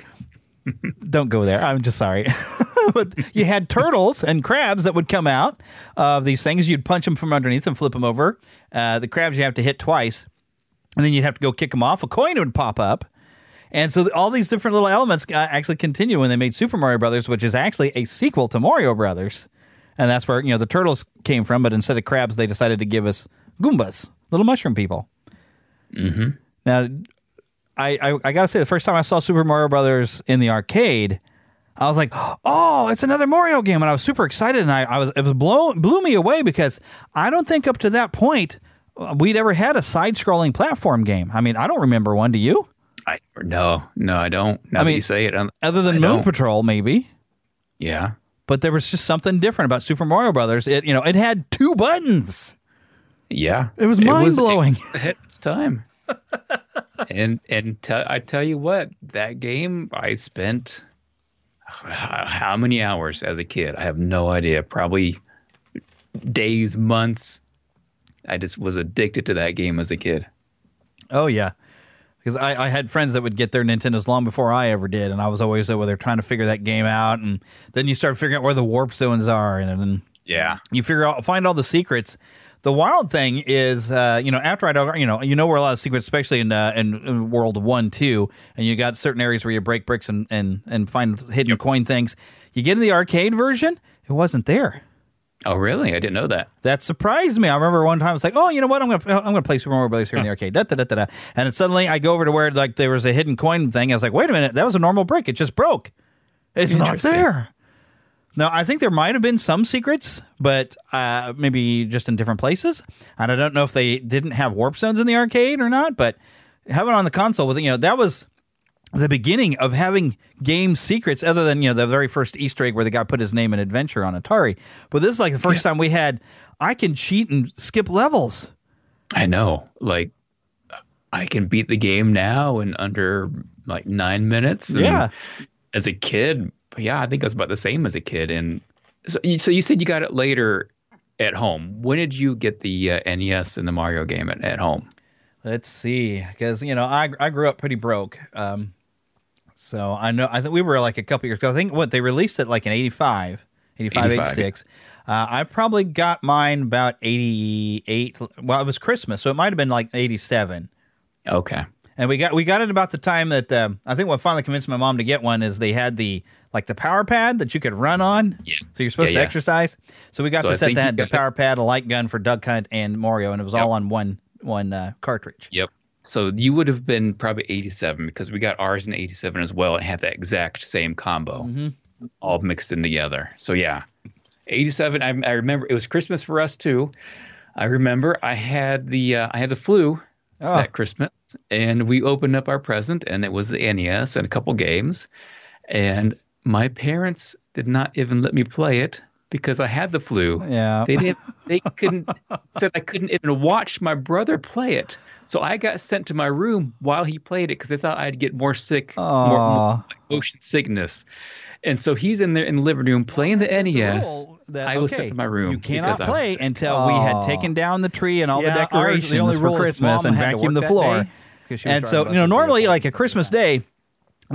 [1.09, 1.63] don't go there.
[1.63, 2.27] I'm just sorry.
[2.95, 5.61] but you had turtles and crabs that would come out
[5.97, 6.69] of these things.
[6.69, 8.39] You'd punch them from underneath and flip them over.
[8.71, 10.27] Uh, the crabs you have to hit twice,
[10.97, 12.03] and then you'd have to go kick them off.
[12.03, 13.05] A coin would pop up.
[13.71, 16.99] And so all these different little elements uh, actually continue when they made Super Mario
[16.99, 19.49] Brothers, which is actually a sequel to Mario Brothers.
[19.97, 22.79] And that's where, you know, the turtles came from, but instead of crabs, they decided
[22.81, 23.27] to give us
[23.63, 25.09] Goombas, little mushroom people.
[25.95, 26.31] Mm-hmm.
[26.67, 26.89] Now,
[27.77, 30.41] I, I, I got to say, the first time I saw Super Mario Brothers in
[30.41, 31.21] the arcade,
[31.77, 32.13] I was like,
[32.45, 35.23] "Oh, it's another Mario game!" And I was super excited, and I, I was it
[35.23, 36.81] was blown blew me away because
[37.15, 38.59] I don't think up to that point
[38.97, 41.31] uh, we'd ever had a side-scrolling platform game.
[41.33, 42.31] I mean, I don't remember one.
[42.31, 42.69] Do you?
[43.07, 44.61] I no, no, I don't.
[44.71, 46.25] Now I mean, you say it, I'm- Other than I Moon don't.
[46.25, 47.09] Patrol, maybe.
[47.79, 48.13] Yeah.
[48.47, 50.69] But there was just something different about Super Mario Brothers.
[50.69, 52.55] It you know it had two buttons.
[53.31, 54.75] Yeah, It was mind-blowing.
[54.75, 55.85] it was ahead of its time.
[57.11, 60.85] and and te- I tell you what, that game I spent
[61.67, 63.75] how many hours as a kid?
[63.77, 64.63] I have no idea.
[64.63, 65.19] Probably
[66.31, 67.41] days, months.
[68.29, 70.27] I just was addicted to that game as a kid.
[71.11, 71.53] Oh yeah,
[72.19, 75.11] because I, I had friends that would get their Nintendos long before I ever did,
[75.11, 77.19] and I was always over there trying to figure that game out.
[77.19, 77.43] And
[77.73, 80.59] then you start figuring out where the warp zones are, and then Yeah.
[80.71, 82.17] you figure out find all the secrets.
[82.63, 85.57] The wild thing is, uh, you know, after I don't, you know, you know where
[85.57, 88.97] a lot of secrets, especially in uh, in, in World One, Two, and you got
[88.97, 92.15] certain areas where you break bricks and and and find hidden coin things.
[92.53, 94.83] You get in the arcade version, it wasn't there.
[95.45, 95.91] Oh, really?
[95.91, 96.51] I didn't know that.
[96.63, 97.49] That surprised me.
[97.49, 98.81] I remember one time I was like, "Oh, you know what?
[98.81, 100.85] I'm gonna I'm gonna play Super Mario Brothers here in the arcade." Da, da, da,
[100.85, 101.07] da, da.
[101.35, 103.91] And then suddenly I go over to where like there was a hidden coin thing.
[103.91, 105.29] I was like, "Wait a minute, that was a normal brick.
[105.29, 105.91] It just broke.
[106.55, 107.49] It's not there."
[108.37, 112.41] Now I think there might have been some secrets, but uh, maybe just in different
[112.41, 112.83] places.
[113.19, 115.97] And I don't know if they didn't have warp zones in the arcade or not.
[115.97, 116.17] But
[116.69, 118.27] having it on the console with you know that was
[118.93, 122.75] the beginning of having game secrets other than you know the very first easter egg
[122.75, 124.59] where the guy put his name in adventure on atari
[124.91, 126.21] but this is like the first time we had
[126.61, 128.53] i can cheat and skip levels
[129.15, 129.65] I know.
[129.81, 130.11] Like,
[131.13, 133.31] I can beat the game now in under
[133.67, 134.71] like nine minutes.
[134.71, 135.09] Yeah.
[135.75, 138.61] As a kid, yeah, I think I was about the same as a kid, and
[139.09, 140.69] So, you- so you said you got it later
[141.19, 141.83] at home.
[141.83, 144.89] When did you get the uh, NES and the Mario game at, at home?
[145.45, 148.73] Let's see, because you know I I grew up pretty broke, um,
[149.55, 151.39] so I know I think we were like a couple years.
[151.41, 153.45] 'cause I think what they released it like in 85,
[153.79, 154.27] 85, 85.
[154.39, 154.65] 86.
[155.09, 158.19] Uh, I probably got mine about 88.
[158.43, 160.69] Well, it was Christmas, so it might have been like 87.
[161.29, 161.65] Okay.
[161.99, 164.43] And we got we got it about the time that um, I think what finally
[164.43, 167.55] convinced my mom to get one is they had the like the power pad that
[167.55, 168.39] you could run on.
[168.45, 168.55] Yeah.
[168.73, 169.27] So you're supposed Yeah, to yeah.
[169.27, 169.77] exercise.
[170.11, 171.89] So we got So the I set that the got it- power pad, a light
[171.89, 175.49] gun for Duck Hunt and Mario, and it was all on one one uh, cartridge.
[175.53, 175.71] Yep.
[176.05, 179.77] So you would have been probably 87 because we got ours in 87 as well
[179.77, 181.69] and had that exact same combo Mm-hmm.
[182.21, 183.31] all mixed in together.
[183.37, 183.85] So yeah,
[184.49, 185.01] 87.
[185.03, 186.91] I, I remember it was Christmas for us too.
[187.55, 190.01] I remember I had the uh, I had the flu
[190.41, 190.57] Oh.
[190.57, 194.29] that Christmas and we opened up our present and it was the NES and a
[194.29, 195.07] couple games
[195.69, 200.43] and my parents did not even let me play it because I had the flu.
[200.49, 200.85] Yeah.
[200.87, 202.09] They didn't they couldn't
[202.59, 204.97] said I couldn't even watch my brother play it.
[205.25, 208.19] So I got sent to my room while he played it because they thought I'd
[208.19, 211.05] get more sick, more, more like motion sickness.
[211.65, 214.05] And so he's in there in the living room playing the NES.
[214.05, 215.53] rule that- I was okay, sent to my room.
[215.53, 216.41] You cannot because I was play sick.
[216.43, 219.57] until we had taken down the tree and all Yeah, the ours, decorations the for
[219.59, 221.03] Christmas and had to vacuum work the floor.
[221.05, 221.11] day,
[221.49, 223.63] 'cause And so, you know, normally like a Christmas day,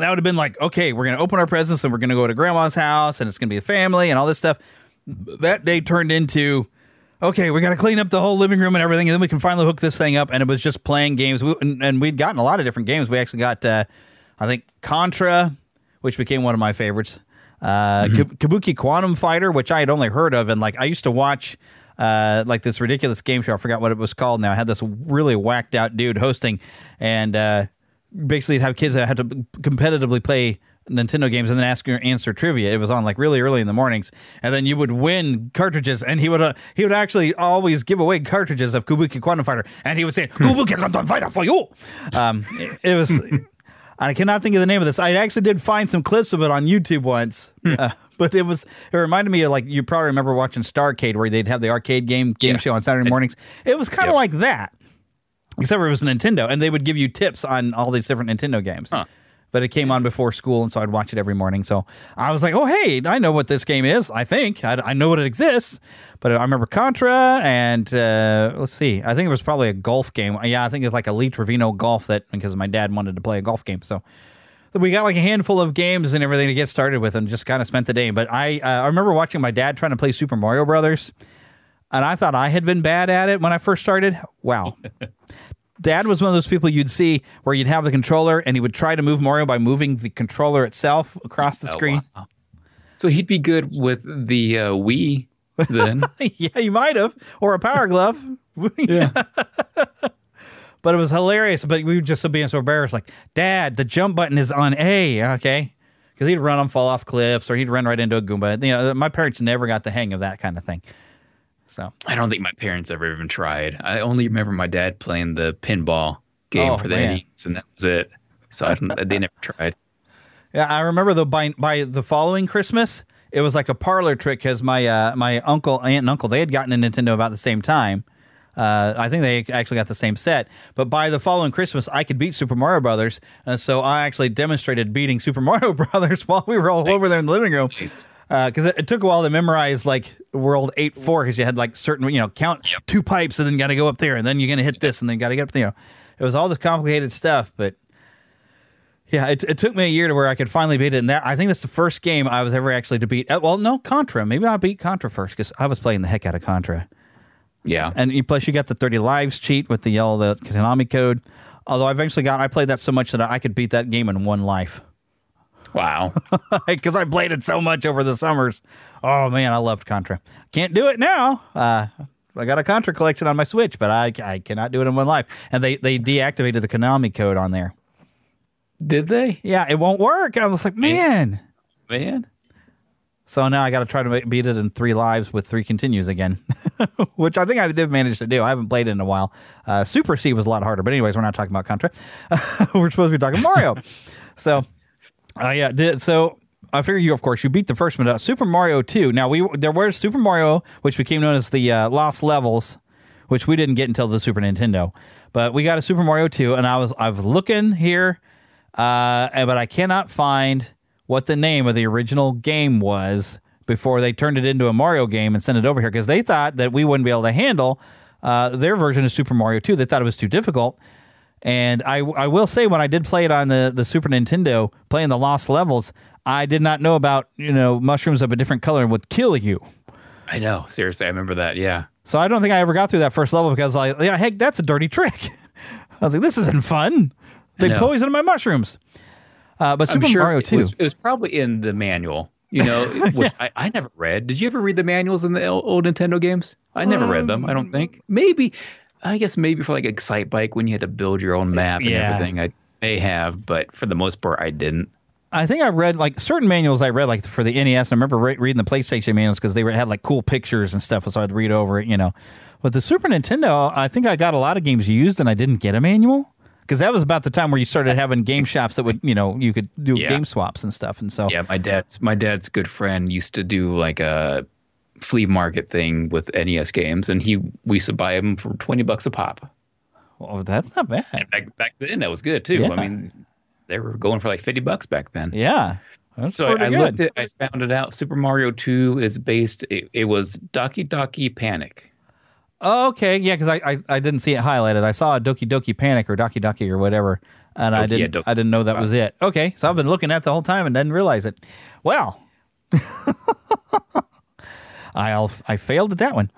[0.02, 2.10] that would have been like, okay, we're going to open our presents and we're going
[2.10, 4.38] to go to grandma's house and it's going to be a family and all this
[4.38, 4.58] stuff.
[5.06, 6.68] That day turned into,
[7.22, 9.28] okay, we got to clean up the whole living room and everything, and then we
[9.28, 10.30] can finally hook this thing up.
[10.32, 12.88] And it was just playing games, we, and, and we'd gotten a lot of different
[12.88, 13.10] games.
[13.10, 13.86] We actually got, uh,
[14.39, 15.56] I think, Contra,
[16.02, 17.20] which became one of my favorites.
[17.62, 21.04] Uh, Kab- Kabuki Quantum Fighter, which I had only heard of, and like I used
[21.04, 21.58] to watch.
[21.98, 23.56] Uh, like this ridiculous game show.
[23.56, 24.52] I forgot what it was called now.
[24.52, 26.60] I had this really whacked out dude hosting,
[27.00, 27.66] and uh,
[28.26, 30.59] basically have kids that had to competitively play
[30.89, 32.74] Nintendo games and then ask your answer trivia.
[32.74, 34.11] It was on like really early in the mornings,
[34.41, 37.99] and then you would win cartridges, and he would uh, he would actually always give
[37.99, 41.68] away cartridges of Kabuki Quantum Fighter, and he would say Kabuki Quantum Fighter for you.
[42.13, 43.22] Um, it, it was.
[43.99, 44.99] I cannot think of the name of this.
[44.99, 47.51] I actually did find some clips of it on YouTube once.
[47.65, 51.30] Uh, but it was it reminded me of like you probably remember watching Starcade where
[51.30, 53.36] they'd have the arcade game game show on Saturday mornings.
[53.65, 54.74] It was kind of like that.
[55.60, 58.30] Except for it was Nintendo and they would give you tips on all these different
[58.30, 58.91] Nintendo games.
[59.51, 61.64] But it came on before school and so I'd watch it every morning.
[61.64, 61.86] So
[62.18, 64.12] I was like, "Oh, hey, I know what this game is.
[64.12, 65.80] I think I, I know what it exists."
[66.20, 69.01] But I remember Contra and uh, let's see.
[69.03, 70.38] I think it was probably a golf game.
[70.43, 73.38] Yeah, I think it's like Elite Trevino Golf that because my dad wanted to play
[73.38, 73.82] a golf game.
[73.84, 74.03] So
[74.74, 77.45] we got like a handful of games and everything to get started with and just
[77.45, 78.12] kind of spent the day.
[78.12, 81.14] But I uh, I remember watching my dad trying to play Super Mario Brothers,
[81.91, 84.20] and I thought I had been bad at it when I first started.
[84.41, 84.78] Wow.
[85.82, 88.62] Dad was one of those people you'd see where you'd have the controller and he
[88.62, 92.02] would try to move Mario by moving the controller itself across the Oh, screen.
[92.16, 92.28] wow.
[92.98, 95.28] So he'd be good with the uh, Wii
[95.70, 96.04] then.
[96.20, 98.24] yeah, you might have, or a Power Glove.
[98.78, 99.12] yeah.
[100.82, 101.64] but it was hilarious.
[101.66, 102.94] But we were just so being so embarrassed.
[102.94, 105.24] Like, Dad, the jump button is on A.
[105.36, 105.76] Okay,
[106.14, 108.62] because he'd run on fall off cliffs or he'd run right into a Goomba.
[108.64, 110.82] You know, my parents never got the hang of that kind of thing.
[111.68, 113.78] So I don't think my parents ever even tried.
[113.84, 116.18] I only remember my dad playing the pinball
[116.49, 117.22] game Oh, for the man.
[117.45, 118.09] And that was it.
[118.49, 119.76] So I don't, they never tried.
[120.53, 124.39] Yeah, I remember though by by the following Christmas, it was like a parlor trick
[124.39, 127.38] because my uh, my uncle, aunt, and uncle they had gotten a Nintendo about the
[127.38, 128.03] same time.
[128.55, 132.03] Uh, I think they actually got the same set, but by the following Christmas, I
[132.03, 136.43] could beat Super Mario Brothers, and so I actually demonstrated beating Super Mario Brothers while
[136.47, 137.70] we were all over there in the living room.
[138.28, 141.58] Because it, it took a while to memorize like World Eight Four, because you had
[141.58, 144.26] like certain you know count two pipes and then got to go up there, and
[144.28, 145.60] then you're gonna hit this, and then got to get up there.
[145.62, 145.74] You know,
[146.20, 147.76] it was all this complicated stuff, but
[149.10, 150.98] yeah, it, it took me a year to where I could finally beat it.
[150.98, 153.32] And that I think that's the first game I was ever actually to beat.
[153.32, 154.26] uh, Well, no, Contra.
[154.26, 156.90] Maybe I beat Contra first because I was playing the heck out of Contra.
[157.64, 157.92] Yeah.
[157.96, 161.22] And you, plus, you got the 30 lives cheat with the yellow the Konami code.
[161.66, 164.10] Although I eventually got, I played that so much that I could beat that game
[164.10, 164.82] in one life.
[165.78, 166.14] Wow.
[166.66, 168.62] Because I played it so much over the summers.
[169.04, 170.20] Oh, man, I loved Contra.
[170.52, 171.42] Can't do it now.
[171.54, 171.88] Uh,
[172.36, 174.96] I got a Contra collection on my Switch, but I, I cannot do it in
[174.96, 175.26] one life.
[175.52, 177.74] And they, they deactivated the Konami code on there.
[178.86, 179.40] Did they?
[179.44, 180.38] Yeah, it won't work.
[180.38, 181.40] I was like, man.
[181.90, 182.28] Man.
[183.26, 185.64] So now I got to try to make, beat it in three lives with three
[185.64, 186.40] continues again,
[187.16, 188.42] which I think I did manage to do.
[188.42, 189.34] I haven't played it in a while.
[189.66, 191.92] Uh, Super C was a lot harder, but anyways, we're not talking about Contra.
[192.74, 193.76] we're supposed to be talking Mario.
[194.38, 194.66] so,
[195.42, 196.40] uh, yeah, did so.
[196.74, 198.08] I figure you, of course, you beat the first one.
[198.08, 199.12] Uh, Super Mario Two.
[199.12, 202.78] Now we there was Super Mario, which became known as the uh, Lost Levels,
[203.28, 204.94] which we didn't get until the Super Nintendo.
[205.34, 208.20] But we got a Super Mario Two, and I was I was looking here,
[208.74, 210.74] uh, but I cannot find
[211.06, 215.08] what the name of the original game was before they turned it into a Mario
[215.08, 217.32] game and sent it over here because they thought that we wouldn't be able to
[217.32, 217.80] handle
[218.24, 219.76] uh, their version of Super Mario 2.
[219.76, 220.80] They thought it was too difficult.
[221.44, 224.72] And I, I will say, when I did play it on the, the Super Nintendo,
[224.90, 225.94] playing the lost levels,
[226.26, 229.60] I did not know about you know mushrooms of a different color would kill you.
[230.28, 230.66] I know.
[230.70, 231.56] Seriously, I remember that.
[231.56, 231.86] Yeah.
[232.04, 234.38] So I don't think I ever got through that first level because like, yeah, heck,
[234.38, 235.30] that's a dirty trick.
[236.02, 237.14] I was like, this isn't fun.
[237.60, 238.78] They poisoned my mushrooms.
[239.60, 240.58] Uh, but Super sure Mario it 2.
[240.58, 242.32] was, it was probably in the manual.
[242.50, 244.28] You know, which I, I never read.
[244.28, 246.56] Did you ever read the manuals in the old old Nintendo games?
[246.76, 247.46] I never read them.
[247.46, 248.02] I don't think.
[248.08, 248.54] Maybe,
[249.08, 251.89] I guess maybe for like Excitebike when you had to build your own map and
[251.89, 252.14] Yeah.
[252.16, 252.39] everything.
[252.39, 252.51] I
[252.82, 254.89] may have, but for the most part, I didn't.
[255.32, 257.91] I think I read like certain manuals I read like for the NES.
[257.91, 260.82] I remember re- reading the PlayStation manuals because they were, had like cool pictures and
[260.82, 262.14] stuff, so I'd read over it, you know.
[262.62, 265.34] But the Super Nintendo, I think I got a lot of games used and I
[265.34, 268.45] didn't get a manual because that was about the time where you started having game
[268.45, 270.08] shops that would, you know, you could do Yeah.
[270.08, 271.01] game swaps and stuff.
[271.01, 274.45] And so Yeah, my dad's my dad's good friend used to do like a
[275.02, 278.84] flea market thing with NES games, and he we used to buy them for twenty
[278.84, 279.50] bucks a pop.
[280.20, 281.06] Well, that's not bad.
[281.14, 282.62] And back back then, that was good too.
[282.62, 282.72] Yeah.
[282.72, 283.26] I mean,
[283.68, 285.32] they were going for like fifty bucks back then.
[285.34, 285.78] yeah,
[286.18, 287.93] that's so I, I looked at, I found it out.
[287.93, 289.64] Super Mario Two is based.
[289.70, 291.91] It, it was Doki Doki Panic.
[292.60, 294.84] Oh, okay, yeah, because I, I I didn't see it highlighted.
[294.84, 297.22] I saw a Doki Doki Panic or Doki Doki or whatever,
[297.56, 298.24] and I Doki, yeah, didn't Doki.
[298.26, 299.16] I didn't know that was it.
[299.22, 301.45] Okay, so I've been looking at the whole time and didn't realize it.
[301.84, 302.20] Well,
[304.98, 306.32] I I failed at that one.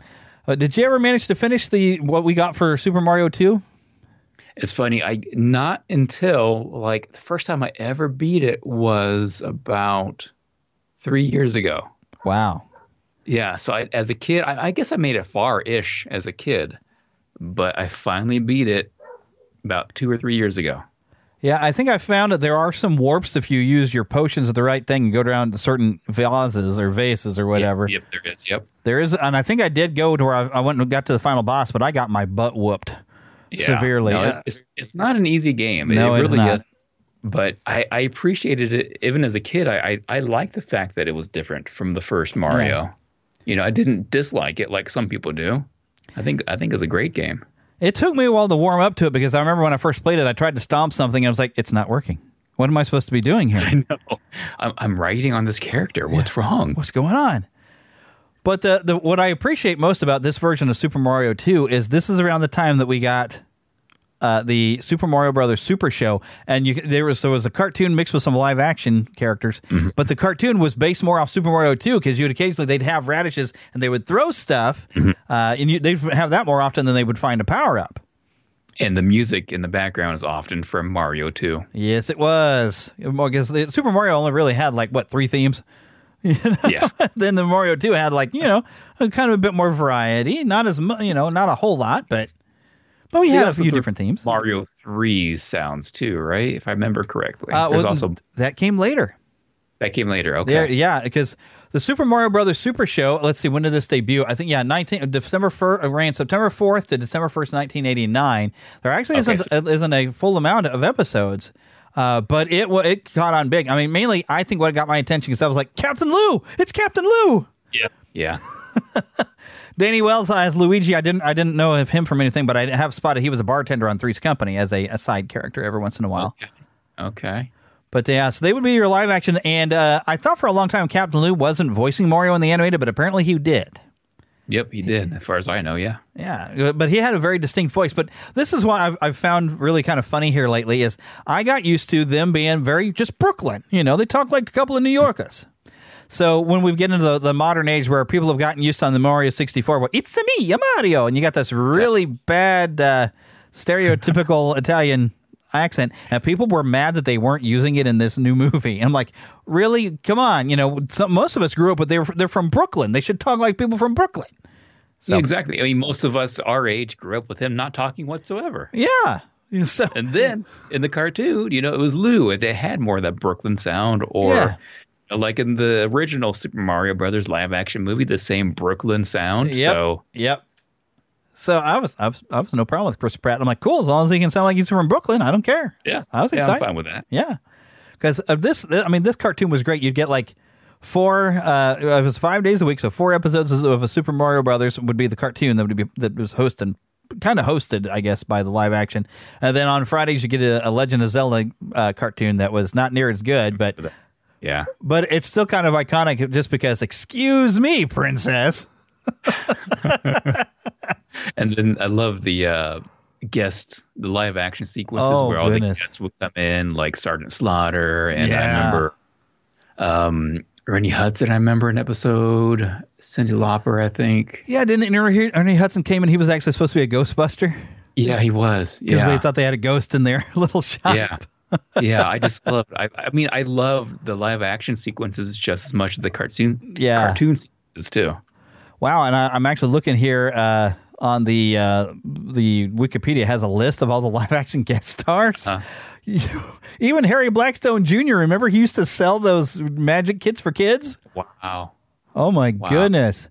[0.47, 3.62] Uh, did you ever manage to finish the what we got for Super Mario Two?
[4.55, 5.01] It's funny.
[5.01, 10.30] I not until like the first time I ever beat it was about
[11.01, 11.88] three years ago.
[12.26, 12.64] Wow.
[13.26, 13.55] Yeah.
[13.55, 16.78] So I, as a kid, I, I guess I made it far-ish as a kid,
[17.39, 18.91] but I finally beat it
[19.64, 20.84] about two or three years ago.
[21.42, 24.50] Yeah, I think I found that there are some warps if you use your potions
[24.50, 27.88] of the right thing and go down to certain vases or vases or whatever.
[27.88, 28.50] Yep, there is.
[28.50, 28.68] Yep.
[28.84, 31.06] There is, and I think I did go to where I, I went and got
[31.06, 32.94] to the final boss, but I got my butt whooped
[33.52, 33.66] Yeah.
[33.66, 34.12] severely.
[34.14, 35.88] No, it's, it's, it's not an easy game.
[35.88, 36.68] No, it really is.
[37.24, 39.68] But I, I appreciated it even as a kid.
[39.68, 39.78] I,
[40.10, 42.68] I, I liked the fact that it was different from the first Mario.
[42.84, 42.92] Yeah.
[43.46, 45.64] You know, I didn't dislike it like some people do.
[46.16, 47.44] I think I think it's a great game.
[47.80, 49.77] It took me a while to warm up to it because I remember when I
[49.77, 52.19] first played it, I tried to stomp something and I was like, it's not working.
[52.57, 53.61] What am I supposed to be doing here?
[53.63, 54.19] I know.
[54.59, 56.07] I'm, I'm writing on this character.
[56.07, 56.73] What's wrong?
[56.73, 57.47] What's going on?
[58.43, 61.89] But the, the what I appreciate most about this version of Super Mario 2 is
[61.89, 63.41] this is around the time that we got
[64.22, 67.95] uh, the Super Mario Brothers Super Show, and you there was there was a cartoon
[67.95, 69.61] mixed with some live action characters,
[69.95, 73.07] but the cartoon was based more off Super Mario 2 because you'd occasionally they'd have
[73.07, 74.88] radishes and they would throw stuff,
[75.30, 77.99] uh, and you, they'd have that more often than they would find a power up.
[78.82, 81.65] And the music in the background is often from Mario 2.
[81.74, 85.63] Yes, it was because Super Mario only really had like what three themes.
[86.24, 86.89] Yeah.
[87.15, 88.63] then the Mario 2 had like, you know,
[88.97, 90.43] kind of a bit more variety.
[90.43, 92.36] Not as you know, not a whole lot, but
[93.12, 94.26] but we They had a few different themes.
[94.26, 96.53] Mario 3 sounds too, right?
[96.55, 97.53] If I remember correctly.
[97.53, 99.16] Uh, There's well, also that came later.
[99.80, 100.38] that came later.
[100.38, 100.53] Okay.
[100.53, 101.36] There, yeah, because
[101.72, 103.20] the Super Mario Brothers Super Show.
[103.22, 104.26] Let's see, when did this debut?
[104.26, 108.51] I think yeah, nineteen December first ran September fourth to December first, nineteen eighty nine.
[108.84, 111.53] There actually Okay, isn't isn't a full amount of episodes.
[111.95, 113.68] Uh, but it it caught on big.
[113.68, 116.43] I mean, mainly I think what got my attention because I was like, Captain Lou,
[116.57, 117.47] it's Captain Lou.
[117.74, 117.88] Yeah.
[118.14, 118.38] Yeah.
[119.80, 120.93] Danny Wells as Luigi.
[120.93, 123.39] I didn't I didn't know of him from anything, but I have spotted he was
[123.39, 126.36] a bartender on Three's Company as a, a side character every once in a while.
[126.41, 126.51] Okay.
[126.99, 127.51] okay.
[127.89, 129.39] But yeah, so they would be your live action.
[129.45, 132.51] And uh, I thought for a long time Captain Lou wasn't voicing Mario in the
[132.51, 133.80] animated, but apparently he did.
[134.49, 135.13] Yep, he did.
[135.13, 135.97] As far as I know, yeah.
[136.15, 137.93] Yeah, but he had a very distinct voice.
[137.93, 141.43] But this is what I've, I've found really kind of funny here lately is I
[141.43, 143.63] got used to them being very just Brooklyn.
[143.69, 145.45] You know, they talk like a couple of New Yorkers.
[146.12, 148.88] So when we get into the, the modern age where people have gotten used to
[148.88, 152.05] on the Mario 64, well, it's to me, a Mario, and you got this really
[152.05, 153.10] bad uh,
[153.53, 155.14] stereotypical Italian
[155.53, 158.80] accent, and people were mad that they weren't using it in this new movie.
[158.80, 159.12] I'm like,
[159.45, 159.97] really?
[160.03, 162.91] Come on, you know, some, most of us grew up, but they're they're from Brooklyn.
[162.91, 164.28] They should talk like people from Brooklyn.
[164.99, 165.60] So- Yeah, exactly.
[165.60, 168.70] I mean, most of us our age grew up with him not talking whatsoever.
[168.74, 169.20] Yeah.
[169.64, 172.38] So, and then in the cartoon, you know, it was Lou.
[172.38, 174.55] They had more of that Brooklyn sound, or Yeah.
[175.12, 179.51] Like in the original Super Mario Brothers live action movie, the same Brooklyn sound.
[179.51, 179.72] Yep.
[179.72, 180.43] So Yep.
[181.39, 183.39] So I was, I was, I was no problem with Chris Pratt.
[183.39, 185.41] I'm like, cool, as long as he can sound like he's from Brooklyn, I don't
[185.41, 185.78] care.
[185.86, 186.62] yeah, I was yeah, excited.
[186.62, 187.05] I'm fine with that.
[187.10, 187.38] Yeah,
[187.93, 189.82] because of this, I mean, this cartoon was great.
[189.82, 190.36] You'd get like
[190.82, 194.43] four, uh, it was five days a week, so four episodes of a Super Mario
[194.43, 196.76] Brothers would be the cartoon that would be that was hosted,
[197.22, 199.07] kind of hosted, I guess, by the live action.
[199.39, 202.76] And then on Fridays you get a, a Legend of Zelda uh, cartoon that was
[202.76, 203.78] not near as good, but
[204.42, 204.66] Yeah.
[204.82, 208.68] But it's still kind of iconic just because, excuse me, princess.
[211.38, 212.80] and then I love the uh,
[213.30, 215.78] guest, the live action sequences Oh, where all goodness.
[215.80, 218.96] the guests would come in, like Sergeant Slaughter, and I remember
[219.78, 221.30] um, Ernie Hudson.
[221.32, 222.62] I remember an episode,
[223.00, 224.44] Cyndi Lauper, I think.
[224.46, 227.56] Yeah, didn't Ernie Ernie Hudson came and he was actually supposed to be a Ghostbuster
[227.96, 228.80] Yeah, he was.
[228.80, 230.96] because Yeah, they thought they had a ghost in their little shop.
[230.96, 231.18] yeah.
[231.82, 232.66] Yeah, I just love.
[232.76, 236.76] I, I mean, I love the live action sequences just as much as the cartoon.
[236.78, 237.06] Yeah.
[237.08, 238.14] cartoon sequences too.
[238.80, 243.47] Wow, and I, I'm actually looking here uh, on the uh, the Wikipedia has a
[243.47, 245.47] list of all the live action guest stars.
[245.47, 245.62] Uh.
[246.80, 248.16] Even Harry Blackstone Jr.
[248.18, 250.97] Remember, he used to sell those magic kits for kids.
[251.14, 251.74] Wow.
[252.16, 252.70] Oh my Wow.
[252.70, 253.30] goodness.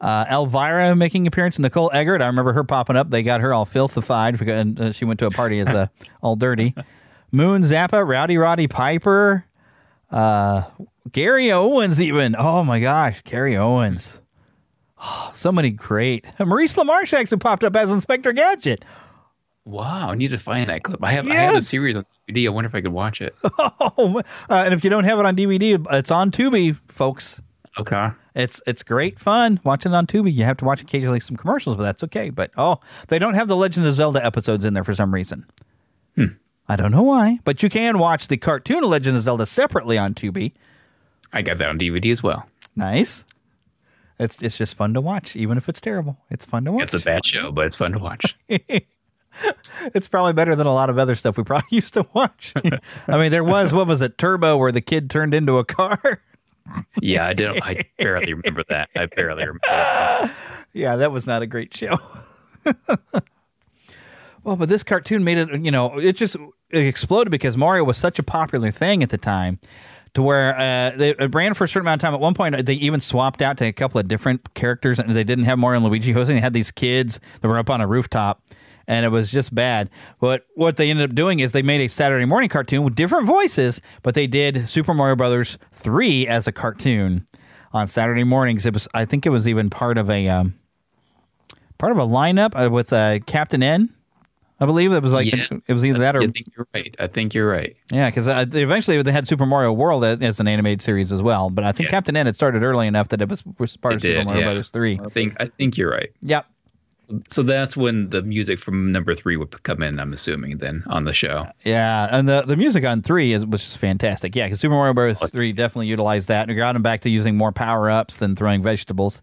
[0.00, 1.58] Uh, Elvira making appearance.
[1.58, 2.20] Nicole Eggert.
[2.20, 3.10] I remember her popping up.
[3.10, 5.86] They got her all filthified because and, uh, she went to a party as uh,
[6.20, 6.74] all dirty.
[7.32, 9.46] Moon Zappa, Rowdy Roddy Piper,
[10.10, 10.62] uh,
[11.10, 12.00] Gary Owens.
[12.00, 14.20] Even oh my gosh, Gary Owens.
[15.32, 16.26] so many great.
[16.40, 18.84] Maurice LaMarche actually popped up as Inspector Gadget.
[19.64, 21.02] Wow, I need to find that clip.
[21.02, 22.46] I have I have the series on DVD.
[22.46, 23.32] I wonder if I could watch it.
[23.98, 27.40] Oh, uh, and if you don't have it on DVD, it's on Tubi, folks.
[27.78, 28.08] Okay.
[28.34, 30.32] It's it's great fun watching it on Tubi.
[30.32, 32.30] You have to watch occasionally some commercials, but that's okay.
[32.30, 35.46] But oh, they don't have the Legend of Zelda episodes in there for some reason.
[36.68, 39.96] I don't know why, but you can watch the cartoon of Legend of Zelda separately
[39.98, 40.52] on Tubi.
[41.32, 42.46] I got that on DVD as well.
[42.74, 43.24] Nice.
[44.18, 46.18] It's it's just fun to watch, even if it's terrible.
[46.30, 46.84] It's fun to watch.
[46.84, 48.36] It's a bad show, but it's fun to watch.
[48.48, 52.54] it's probably better than a lot of other stuff we probably used to watch.
[53.08, 56.22] I mean, there was what was it, Turbo, where the kid turned into a car.
[57.00, 57.62] yeah, I didn't.
[57.62, 58.88] I barely remember that.
[58.96, 59.60] I barely remember.
[59.68, 60.34] That.
[60.72, 61.98] yeah, that was not a great show.
[64.42, 66.36] well, but this cartoon made it, you know, it just
[66.70, 69.58] it exploded because Mario was such a popular thing at the time
[70.14, 72.14] to where uh, they, it ran for a certain amount of time.
[72.14, 75.24] At one point, they even swapped out to a couple of different characters, and they
[75.24, 76.36] didn't have Mario and Luigi hosting.
[76.36, 78.42] They had these kids that were up on a rooftop,
[78.88, 79.90] and it was just bad.
[80.18, 83.26] But what they ended up doing is they made a Saturday morning cartoon with different
[83.26, 87.26] voices, but they did Super Mario Brothers three as a cartoon
[87.72, 88.64] on Saturday mornings.
[88.64, 90.54] It was, I think, it was even part of a um,
[91.76, 93.90] part of a lineup uh, with uh, Captain N.
[94.58, 95.44] I believe it was like Yeah.
[95.66, 96.94] it was either that or I think you're right.
[96.98, 97.76] I think you're right.
[97.90, 101.50] yeah, because uh, eventually they had Super Mario World as, an animated series as well.
[101.50, 101.90] But I think Yeah.
[101.90, 104.24] Captain N had started early enough that it was, was part It of Super did,
[104.24, 104.46] Mario yeah.
[104.46, 104.98] Brothers three.
[105.04, 106.10] I think I think you're right.
[106.22, 106.46] Yep.
[107.30, 110.00] So that's when the music from number three would come in.
[110.00, 111.46] I'm assuming then on the show.
[111.64, 114.34] Yeah, and the, the music on three is was just fantastic.
[114.34, 115.18] Yeah, because Super Mario Bros.
[115.30, 118.60] three definitely utilized that and got them back to using more power ups than throwing
[118.62, 119.22] vegetables.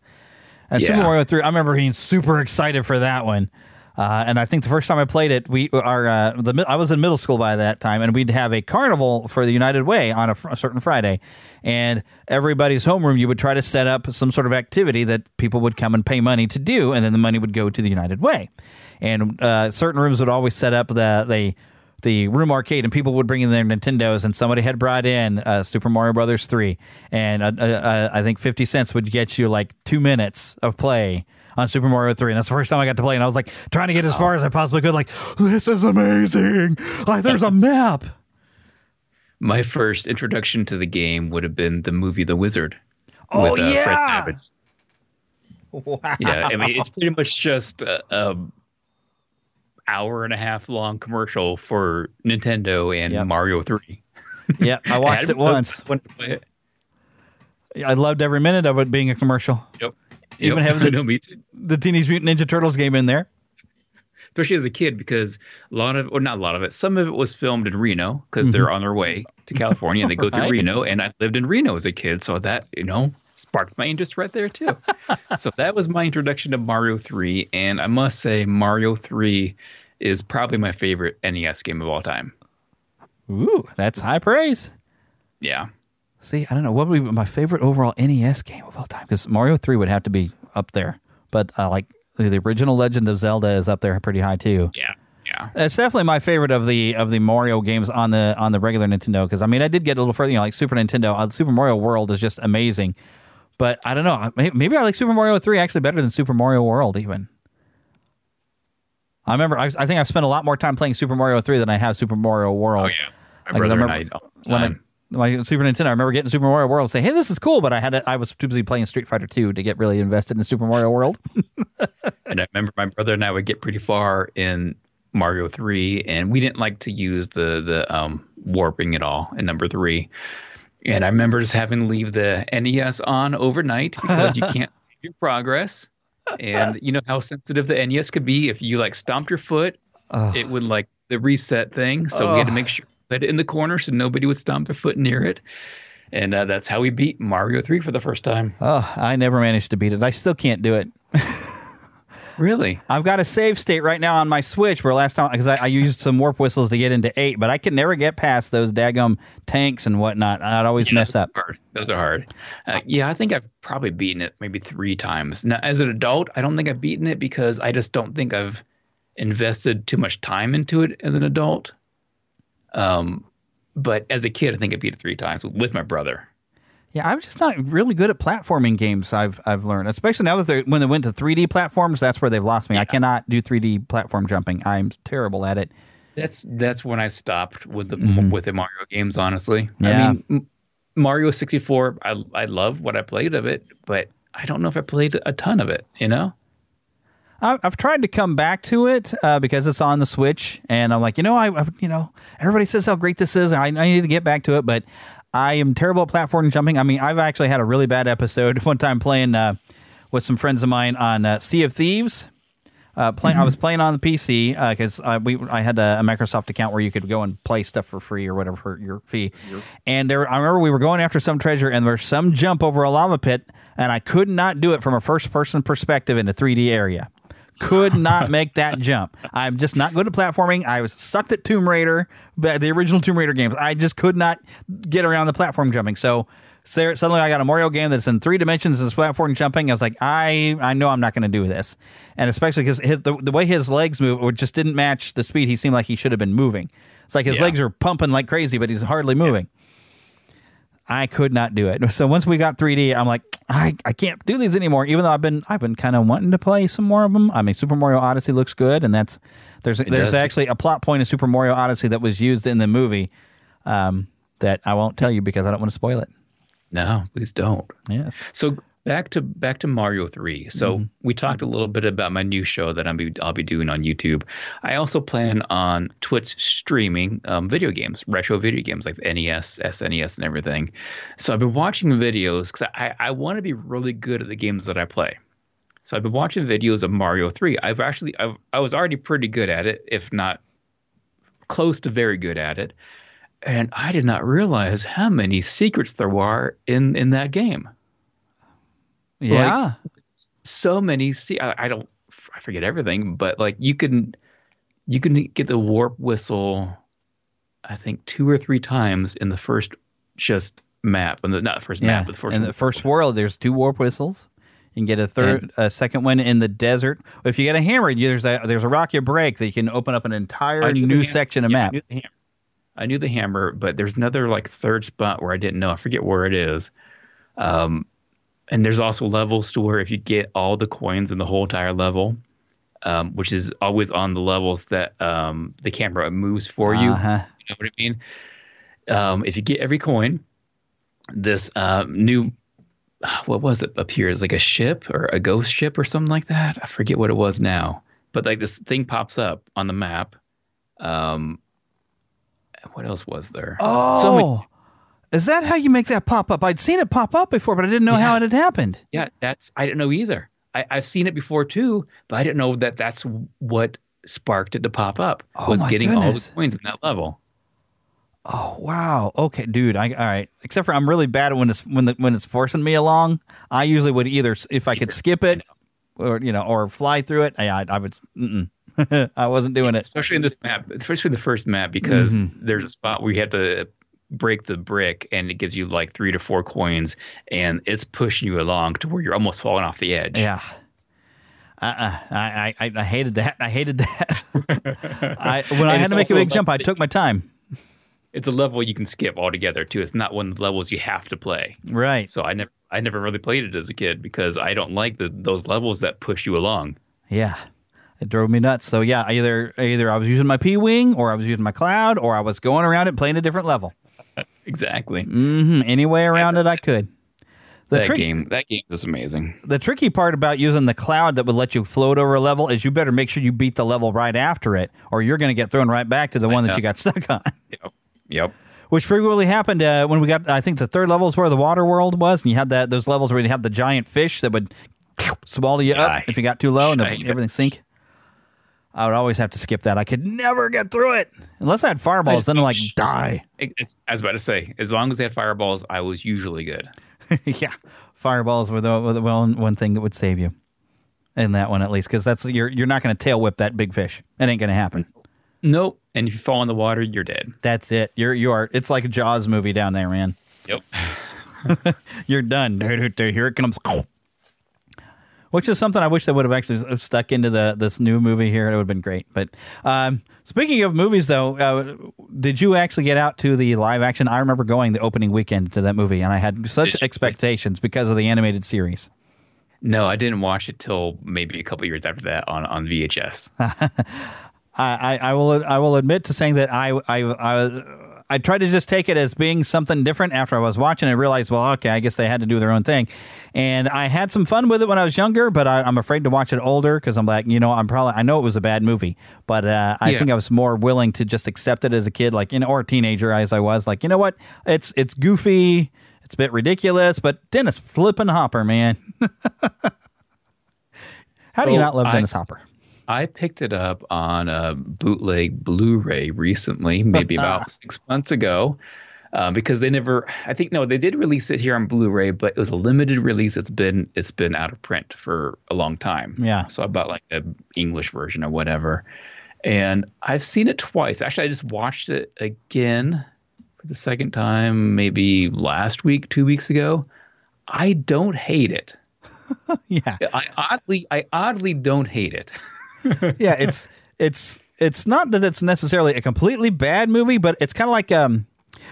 [0.69, 3.49] And Super Mario three, I remember being super excited for that one.
[3.95, 6.77] Uh, and I think the first time I played it, we are uh, the I
[6.77, 9.83] was in middle school by that time, and we'd have a carnival for the United
[9.83, 11.19] Way on a, fr- a certain Friday,
[11.63, 15.61] and everybody's homeroom you would try to set up some sort of activity that people
[15.61, 17.89] would come and pay money to do, and then the money would go to the
[17.89, 18.49] United Way,
[18.99, 21.53] and uh, certain rooms would always set up the the
[22.01, 25.39] the room arcade, and people would bring in their Nintendos, and somebody had brought in
[25.39, 26.79] uh, Super Mario Brothers three,
[27.11, 30.77] and uh, uh, uh, I think fifty cents would get you like two minutes of
[30.77, 31.25] play
[31.57, 33.25] on Super Mario three, and that's the first time I got to play, and I
[33.25, 36.77] was like trying to get as far as I possibly could, like this is amazing,
[37.07, 38.03] like there's a map.
[39.39, 42.77] My first introduction to the game would have been the movie The Wizard.
[43.31, 43.83] Oh, with, uh, yeah!
[43.83, 44.49] Fred Savage.
[45.71, 45.99] Wow.
[46.19, 48.37] Yeah, I mean it's pretty much just a, a
[49.87, 54.01] hour and a half long commercial for Nintendo and Mario Three.
[54.59, 55.81] Yeah, I watched it once.
[55.81, 56.43] play it.
[57.83, 59.65] I loved every minute of it being a commercial.
[59.81, 59.95] Yep.
[60.39, 60.67] Even Yep.
[60.67, 61.37] having the, No, me too.
[61.53, 63.27] the Teenage Mutant Ninja Turtles game in there.
[64.27, 65.37] especially as a kid because
[65.71, 67.75] a lot of or not a lot of it some of it was filmed in
[67.77, 68.73] reno because they're mm-hmm.
[68.73, 70.51] on their way to california and they go through Right.
[70.51, 73.85] reno and i lived in reno as a kid so that you know sparked my
[73.85, 74.75] interest right there too
[75.37, 79.53] so that was my introduction to mario 3 and i must say mario 3
[79.99, 82.33] is probably my favorite nes game of all time
[83.29, 84.71] Ooh, that's high praise.
[85.41, 85.67] yeah
[86.23, 89.03] See, I don't know what would be my favorite overall NES game of all time
[89.03, 90.99] because Mario Three would have to be up there,
[91.31, 94.71] but uh, like the original Legend of Zelda is up there pretty high too.
[94.73, 94.93] yeah
[95.25, 98.59] yeah It's definitely my favorite of the of the Mario games on the on the
[98.61, 100.75] regular Nintendo because I mean I did get a little further, you know, like Super
[100.75, 101.13] Nintendo.
[101.17, 102.95] Uh, Super Mario World is just amazing,
[103.57, 104.31] but I don't know.
[104.53, 107.27] Maybe I like Super Mario Three actually better than Super Mario World even.
[109.25, 111.57] I remember I, I think I've spent a lot more time playing Super Mario Three
[111.57, 112.85] than I have Super Mario World.
[112.85, 114.75] oh yeah my brother and remember i when I.
[115.13, 117.61] my Super Nintendo, I remember getting Super Mario World and say, "Hey, this is cool,"
[117.61, 119.99] but I had to, I was too busy playing Street Fighter Two to get really
[119.99, 121.17] invested in Super Mario World.
[122.25, 124.75] and I remember my brother and I would get pretty far in
[125.13, 129.45] Mario Three, and we didn't like to use the the um, warping at all in
[129.45, 130.09] number three.
[130.85, 134.97] And I remember just having to leave the NES on overnight because you can't save
[135.01, 135.87] your progress.
[136.39, 139.77] And you know how sensitive the NES could be if you like stomped your foot,
[140.35, 142.07] it would like the reset thing.
[142.07, 144.67] So we had to make sure put it in the corner so nobody would stomp
[144.67, 145.39] their foot near it.
[146.11, 148.55] And uh, that's how we beat Mario 3 for the first time.
[148.59, 150.01] Oh, I never managed to beat it.
[150.01, 150.91] I still can't do it.
[152.39, 152.79] Really?
[152.89, 155.57] I've got a save state right now on my Switch where last time because I,
[155.57, 158.49] I used some warp whistles to get into eight, but I could never get past
[158.51, 160.41] those daggum tanks and whatnot.
[160.41, 161.29] I'd always mess up.
[161.35, 161.59] Hard.
[161.73, 162.27] Those are hard.
[162.65, 165.45] Uh, yeah, I think I've probably beaten it maybe three times.
[165.45, 168.33] Now, as an adult, I don't think I've beaten it because I just don't think
[168.33, 168.63] I've
[169.15, 171.71] invested too much time into it as an adult.
[172.73, 173.23] Um,
[173.75, 176.27] but as a kid, I think I beat it three times with my brother.
[176.91, 179.13] Yeah, I'm just not really good at platforming games.
[179.13, 182.29] I've I've learned, especially now that they when they went to 3D platforms, that's where
[182.29, 182.77] they've lost me.
[182.77, 184.61] I cannot do 3D platform jumping.
[184.65, 185.71] I'm terrible at it.
[186.15, 188.29] That's that's when I stopped with the Mhm.
[188.29, 189.17] with the Mario games.
[189.17, 190.09] Honestly, Yeah.
[190.09, 190.45] I mean,
[190.95, 191.97] Mario 64.
[192.03, 195.19] I I love what I played of it, but I don't know if I played
[195.25, 195.87] a ton of it.
[195.97, 196.31] You know.
[197.43, 201.01] I've tried to come back to it uh, because it's on the Switch, and I'm
[201.01, 203.51] like, you know, I, I you know, everybody says how great this is.
[203.51, 204.83] I, I need to get back to it, but
[205.33, 206.77] I am terrible at platform jumping.
[206.77, 209.55] I mean, I've actually had a really bad episode one time playing uh,
[210.09, 212.29] with some friends of mine on uh, Sea of Thieves.
[212.95, 216.03] Uh, playing, I was playing on the PC because uh, we I had a, a
[216.03, 219.01] Microsoft account where you could go and play stuff for free or whatever for your
[219.07, 219.33] fee.
[219.87, 222.63] And there, I remember we were going after some treasure, and there was some jump
[222.63, 226.19] over a lava pit, and I could not do it from a first person perspective
[226.19, 227.09] in a 3D area.
[227.59, 229.15] Could not make that jump.
[229.33, 230.65] I'm just not good at platforming.
[230.65, 233.55] I was sucked at Tomb Raider, but the original Tomb Raider games.
[233.55, 234.39] I just could not
[234.89, 235.95] get around the platform jumping.
[235.95, 236.27] So
[236.65, 239.69] suddenly I got a Mario game that's in three dimensions and it's platform jumping.
[239.69, 241.77] I was like, I I know I'm not going to do this,
[242.17, 245.55] and especially because the the way his legs move, just didn't match the speed he
[245.55, 246.69] seemed like he should have been moving.
[247.05, 247.43] It's like his Yeah.
[247.43, 249.47] legs are pumping like crazy, but he's hardly moving.
[250.87, 251.91] I could not do it.
[251.91, 254.85] So once we got 3D, I'm like, I, I can't do these anymore.
[254.85, 257.31] Even though I've been I've been kind of wanting to play some more of them.
[257.31, 259.19] I mean, Super Mario Odyssey looks good, and that's
[259.63, 260.13] there's there's does.
[260.13, 263.11] actually a plot point in Super Mario Odyssey that was used in the movie
[263.65, 264.07] um,
[264.39, 266.09] that I won't tell you because I don't want to spoil it.
[266.71, 267.69] No, please don't.
[267.87, 268.25] Yes.
[268.33, 270.49] So back to back to Mario Three.
[270.49, 270.83] So Mm-hmm.
[271.03, 273.69] we talked a little bit about my new show that I'll be I'll be doing
[273.69, 274.23] on YouTube.
[274.63, 280.17] I also plan on Twitch streaming um, video games, retro video games like NES, SNES,
[280.17, 280.71] and everything.
[281.17, 284.35] So I've been watching videos because I I want to be really good at the
[284.35, 285.17] games that I play.
[285.85, 287.57] So I've been watching videos of Mario Three.
[287.59, 290.41] I've actually I've, I was already pretty good at it, if not
[291.47, 292.73] close to very good at it.
[293.43, 297.69] And I did not realize how many secrets there were in in that game
[299.23, 299.73] Yeah.
[300.43, 301.87] so many see I, I don't
[302.35, 304.15] I forget everything, but like you can
[304.87, 306.75] you can get the warp whistle
[307.63, 309.73] I think two or three times in the first
[310.17, 311.87] just map and the not first yeah.
[311.87, 314.27] map, but the first in the first world, there's two warp whistles.
[314.73, 316.99] You can get a third, a second one in the desert.
[317.23, 319.53] If you get a hammer, you, there's a there's a rock you break that you
[319.53, 321.73] can open up an entire I knew new section of yeah, I map.
[321.73, 322.03] knew the.
[322.75, 325.69] I knew the hammer, but there's another like third spot where I didn't know.
[325.69, 326.71] I forget where it is.
[327.37, 327.85] Um,
[328.53, 331.41] and there's also levels to where if you get all the coins in the whole
[331.41, 332.15] entire level,
[332.83, 336.91] um, which is always on the levels that um, the camera moves for you.
[336.91, 337.25] Uh-huh.
[337.39, 337.99] You know what I mean?
[338.89, 340.23] Um, if you get every coin,
[341.11, 342.31] this uh, new
[343.25, 346.59] what was it appears like a ship or a ghost ship or something like that.
[346.61, 347.81] I forget what it was now,
[348.11, 350.15] but like this thing pops up on the map.
[350.79, 351.39] Um,
[352.73, 353.57] what else was there?
[353.59, 354.47] Oh, So many-
[355.13, 356.43] is that how you make that pop up?
[356.43, 358.77] I'd seen it pop up before, but I didn't know how it had happened.
[358.91, 360.29] yeah, that's I didn't know either.
[360.55, 363.03] I, I've seen it before too, but I didn't know that that's
[363.39, 365.23] what sparked it to pop up.
[365.35, 367.19] Oh, was getting all the coins in that level.
[368.25, 369.11] Oh wow.
[369.17, 369.75] Okay, dude.
[369.75, 370.29] I all right.
[370.43, 373.19] Except for I'm really bad when it's when the, when it's forcing me along.
[373.51, 375.41] I usually would either if I could skip it,
[375.95, 377.35] or you know, or fly through it.
[377.37, 377.95] I I, I would.
[379.15, 379.81] I wasn't doing it.
[379.83, 382.31] especially in this map, especially the first map, because Mhm.
[382.41, 383.67] there's a spot where you have to
[384.11, 386.95] break the brick, and it gives you like three to four coins,
[387.29, 390.17] and it's pushing you along to where you're almost falling off the edge.
[390.17, 390.41] Yeah.
[391.61, 391.97] Uh-uh.
[392.11, 393.37] I, I I hated that.
[393.39, 394.23] I hated that.
[395.19, 397.31] I when I had to make a big jump, I took my time.
[398.11, 399.81] It's a level you can skip altogether too.
[399.81, 401.55] It's not one of the levels you have to play.
[401.65, 402.07] Right.
[402.09, 404.97] So I never, I never really played it as a kid because I don't like
[404.97, 406.77] the those levels that push you along.
[407.09, 407.37] Yeah.
[407.99, 408.65] It drove me nuts.
[408.65, 411.53] So yeah, either either I was using my P wing, or I was using my
[411.53, 413.73] cloud, or I was going around it playing a different level.
[414.45, 415.03] Exactly.
[415.03, 415.61] Mm-hmm.
[415.65, 416.87] Any way around it, I could.
[417.69, 419.39] The that trick, game, that game is amazing.
[419.45, 422.49] the tricky part about using the cloud that would let you float over a level
[422.49, 425.29] is you better make sure you beat the level right after it, or you're going
[425.29, 427.21] to get thrown right back to the one that you got stuck on.
[427.49, 427.73] Yep.
[428.09, 428.33] Yep.
[428.69, 430.29] Which frequently happened uh, when we got.
[430.29, 432.69] I think the third level is where the water world was, and you had that
[432.69, 434.53] those levels where you have the giant fish that would
[435.25, 437.62] swallow you up if you got too low and the, everything sink.
[438.73, 439.77] I would always have to skip that.
[439.77, 442.25] I could never get through it unless I had fireballs.
[442.25, 443.23] Then I'm like die.
[443.37, 446.43] It's, I was about to say, as long as they had fireballs, I was usually
[446.43, 446.67] good.
[447.25, 447.53] yeah,
[447.93, 450.33] fireballs were the, were the one one thing that would save you
[451.15, 453.55] in that one at least because that's you're you're not going to tail whip that
[453.55, 454.01] big fish.
[454.19, 454.85] It ain't going to happen.
[455.41, 455.79] Nope.
[455.93, 457.33] And if you fall in the water, you're dead.
[457.41, 457.91] That's it.
[457.95, 458.49] You're you are.
[458.53, 460.15] It's like a Jaws movie down there, man.
[460.47, 460.63] Yep.
[462.07, 462.59] you're done.
[462.97, 463.57] Here it comes.
[465.33, 468.29] Which is something I wish they would have actually stuck into the this new movie
[468.29, 468.49] here.
[468.49, 469.07] It would have been great.
[469.13, 469.29] But
[469.63, 471.75] um, speaking of movies, though, uh,
[472.19, 474.07] did you actually get out to the live action?
[474.07, 477.89] I remember going the opening weekend to that movie, and I had such expectations because
[477.89, 478.91] of the animated series.
[479.63, 483.29] No, I didn't watch it till maybe a couple years after that on, on VHS.
[484.55, 487.63] I, I, will I will admit to saying that I I I,
[488.09, 490.97] I tried to just take it as being something different after I was watching and
[490.99, 492.87] realized, well, okay, I guess they had to do their own thing.
[493.33, 496.03] And I had some fun with it when I was younger, but I, am afraid
[496.03, 498.35] to watch it older because I'm like, you know, I'm probably I know it was
[498.35, 499.97] a bad movie, but uh, I Yeah.
[499.99, 502.47] think I was more willing to just accept it as a kid, like you know,
[502.47, 503.65] or a teenager as I was.
[503.65, 505.71] Like, you know what, it's it's goofy,
[506.03, 508.77] it's a bit ridiculous, but Dennis flipping Hopper, man.
[511.33, 512.41] How do you not love I- Dennis Hopper?
[512.87, 518.57] I picked it up on a bootleg Blu-ray recently, maybe about six months ago,
[519.13, 520.07] uh, because they never.
[520.25, 522.99] I think no, they did release it here on Blu-ray, but it was a limited
[522.99, 523.37] release.
[523.37, 526.15] It's been it's been out of print for a long time.
[526.17, 526.47] Yeah.
[526.47, 528.83] So I bought like an English version or whatever,
[529.43, 531.01] and I've seen it twice.
[531.01, 533.05] Actually, I just watched it again
[533.57, 536.85] for the second time, maybe last week, two weeks ago.
[537.47, 538.75] I don't hate it.
[539.67, 539.97] yeah.
[540.13, 542.31] I oddly, I oddly don't hate it.
[543.17, 543.67] yeah, it's
[543.99, 547.91] it's it's not that it's necessarily a completely bad movie, but it's kind of like
[547.91, 548.27] um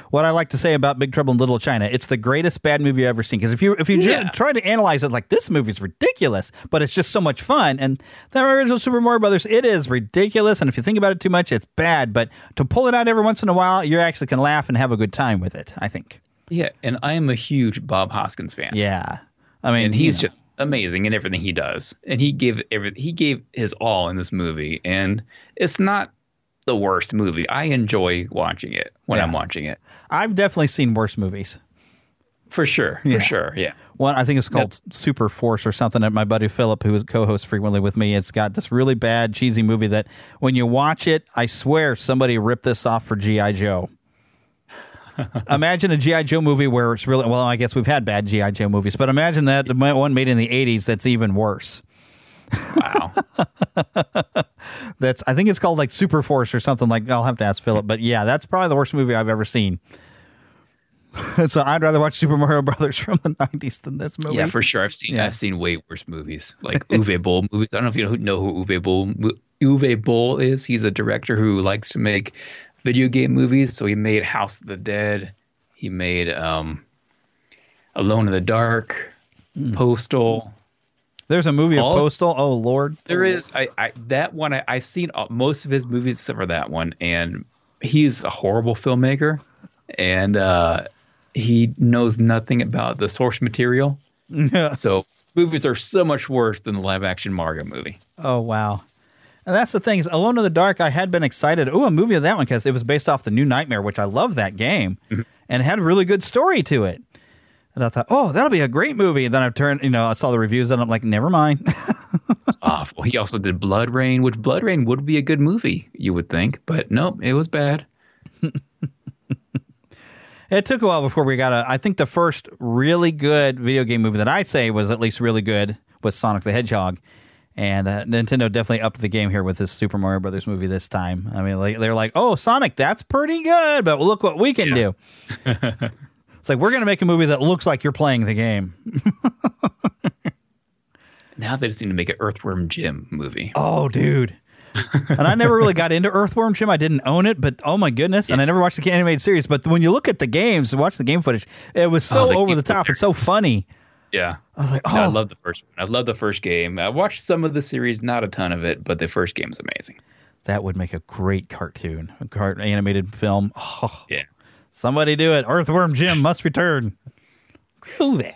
[0.09, 1.85] what I like to say about Big Trouble in Little China.
[1.85, 4.53] It's the greatest bad movie I've ever seen because if you if you ju- try
[4.53, 7.79] to analyze it like this movie's ridiculous, but it's just so much fun.
[7.79, 8.01] And
[8.31, 11.29] the original Super Mario Brothers, it is ridiculous, and if you think about it too
[11.29, 12.13] much, it's bad.
[12.13, 14.77] But to pull it out every once in a while, you actually can laugh and
[14.77, 15.73] have a good time with it.
[15.77, 16.21] I think.
[16.49, 18.71] Yeah, and I am a huge Bob Hoskins fan.
[18.73, 19.19] Yeah,
[19.63, 20.21] I mean, and he's you know.
[20.29, 21.93] just amazing in everything he does.
[22.07, 25.21] And he gave every he gave his all in this movie, and
[25.55, 26.11] it's not
[26.65, 27.47] the worst movie.
[27.49, 29.23] I enjoy watching it when Yeah.
[29.23, 29.79] I'm watching it
[30.11, 31.59] I've definitely seen worse movies.
[32.49, 32.99] for sure.
[33.03, 33.19] For Yeah.
[33.19, 33.71] sure, yeah.
[33.97, 36.01] One, I think it's called Super Force or something.
[36.01, 39.61] That my buddy Philip, who co-hosts frequently with me, it's got this really bad cheesy
[39.63, 40.07] movie that
[40.39, 43.89] when you watch it, I swear somebody ripped this off for GI Joe.
[45.49, 47.41] imagine a GI Joe movie where it's really well.
[47.41, 50.37] I guess we've had bad GI Joe movies, but imagine that the one made in
[50.37, 51.81] the '80s that's even worse.
[52.75, 53.13] Wow.
[54.99, 57.09] that's I think it's called like Super Force or something like.
[57.09, 59.79] I'll have to ask Philip, but yeah, that's probably the worst movie I've ever seen.
[61.47, 64.37] so I'd rather watch Super Mario Brothers from the '90s than this movie.
[64.37, 64.83] Yeah, for sure.
[64.83, 65.25] I've seen Yeah.
[65.25, 67.69] I've seen way worse movies like Uwe Boll movies.
[67.73, 69.13] I don't know if you know, know who Uwe Boll
[69.61, 70.63] Uwe Boll is.
[70.63, 72.35] He's a director who likes to make
[72.83, 73.73] video game movies.
[73.75, 75.33] So he made House of the Dead.
[75.75, 76.83] He made um,
[77.95, 78.95] Alone in the Dark,
[79.55, 79.73] Hmm.
[79.73, 80.53] Postal.
[81.27, 82.33] There's a movie of Postal.
[82.37, 85.85] Oh Lord, There is I, I that one I, I've seen all- most of his
[85.85, 87.43] movies except for that one, and
[87.81, 89.39] he's a horrible filmmaker,
[89.97, 90.85] and uh,
[91.33, 93.97] he knows nothing about the source material.
[94.75, 95.05] so
[95.35, 97.97] movies are so much worse than the live action Mario movie.
[98.17, 98.81] Oh wow.
[99.45, 100.79] And that's the thing is Alone in the Dark.
[100.79, 101.67] I had been excited.
[101.67, 103.97] Oh, a movie of that one because it was based off the New Nightmare, which
[103.97, 105.21] I love that game, mm-hmm.
[105.49, 107.01] and it had a really good story to it.
[107.73, 109.25] And I thought, oh, that'll be a great movie.
[109.25, 111.73] And then I turned, you know, I saw the reviews and I'm like, never mind.
[112.47, 113.03] It's awful.
[113.03, 116.91] He also did BloodRayne, which BloodRayne would be a good movie, you would think, but
[116.91, 117.85] nope, it was bad.
[120.49, 121.63] it took a while before we got a.
[121.67, 125.21] I think the first really good video game movie that I say was at least
[125.21, 126.99] really good was Sonic the Hedgehog.
[127.57, 130.87] And uh, Nintendo definitely upped the game here with this Super Mario Brothers movie this
[130.87, 131.29] time.
[131.35, 134.73] I mean, like, they're like, "Oh, Sonic, that's pretty good, but look what we can
[134.73, 134.95] do."
[136.39, 138.73] It's like we're going to make a movie that looks like you're playing the game.
[141.37, 143.51] Now they just need to make an Earthworm Jim movie.
[143.55, 144.37] Oh, dude.
[145.09, 146.69] and I never really got into Earthworm Jim.
[146.69, 148.29] I didn't own it, but oh my goodness!
[148.29, 149.47] And I never watched the animated series.
[149.47, 152.37] But when you look at the games, watch the game footage, it was so Oh,
[152.39, 153.65] over the top It's so funny.
[154.11, 154.37] Yeah.
[154.57, 155.09] I was like, oh, I oh.
[155.09, 155.87] love the first one.
[155.87, 156.77] I love the first game.
[156.79, 159.59] I watched some of the series, not a ton of it, but the first game's
[159.59, 159.99] amazing.
[160.45, 163.51] That would make a great cartoon, a cart animated film.
[163.55, 164.23] Oh, Yeah.
[164.71, 165.45] somebody do it!
[165.47, 166.97] Earthworm Jim must return.
[167.81, 168.33] Groovy.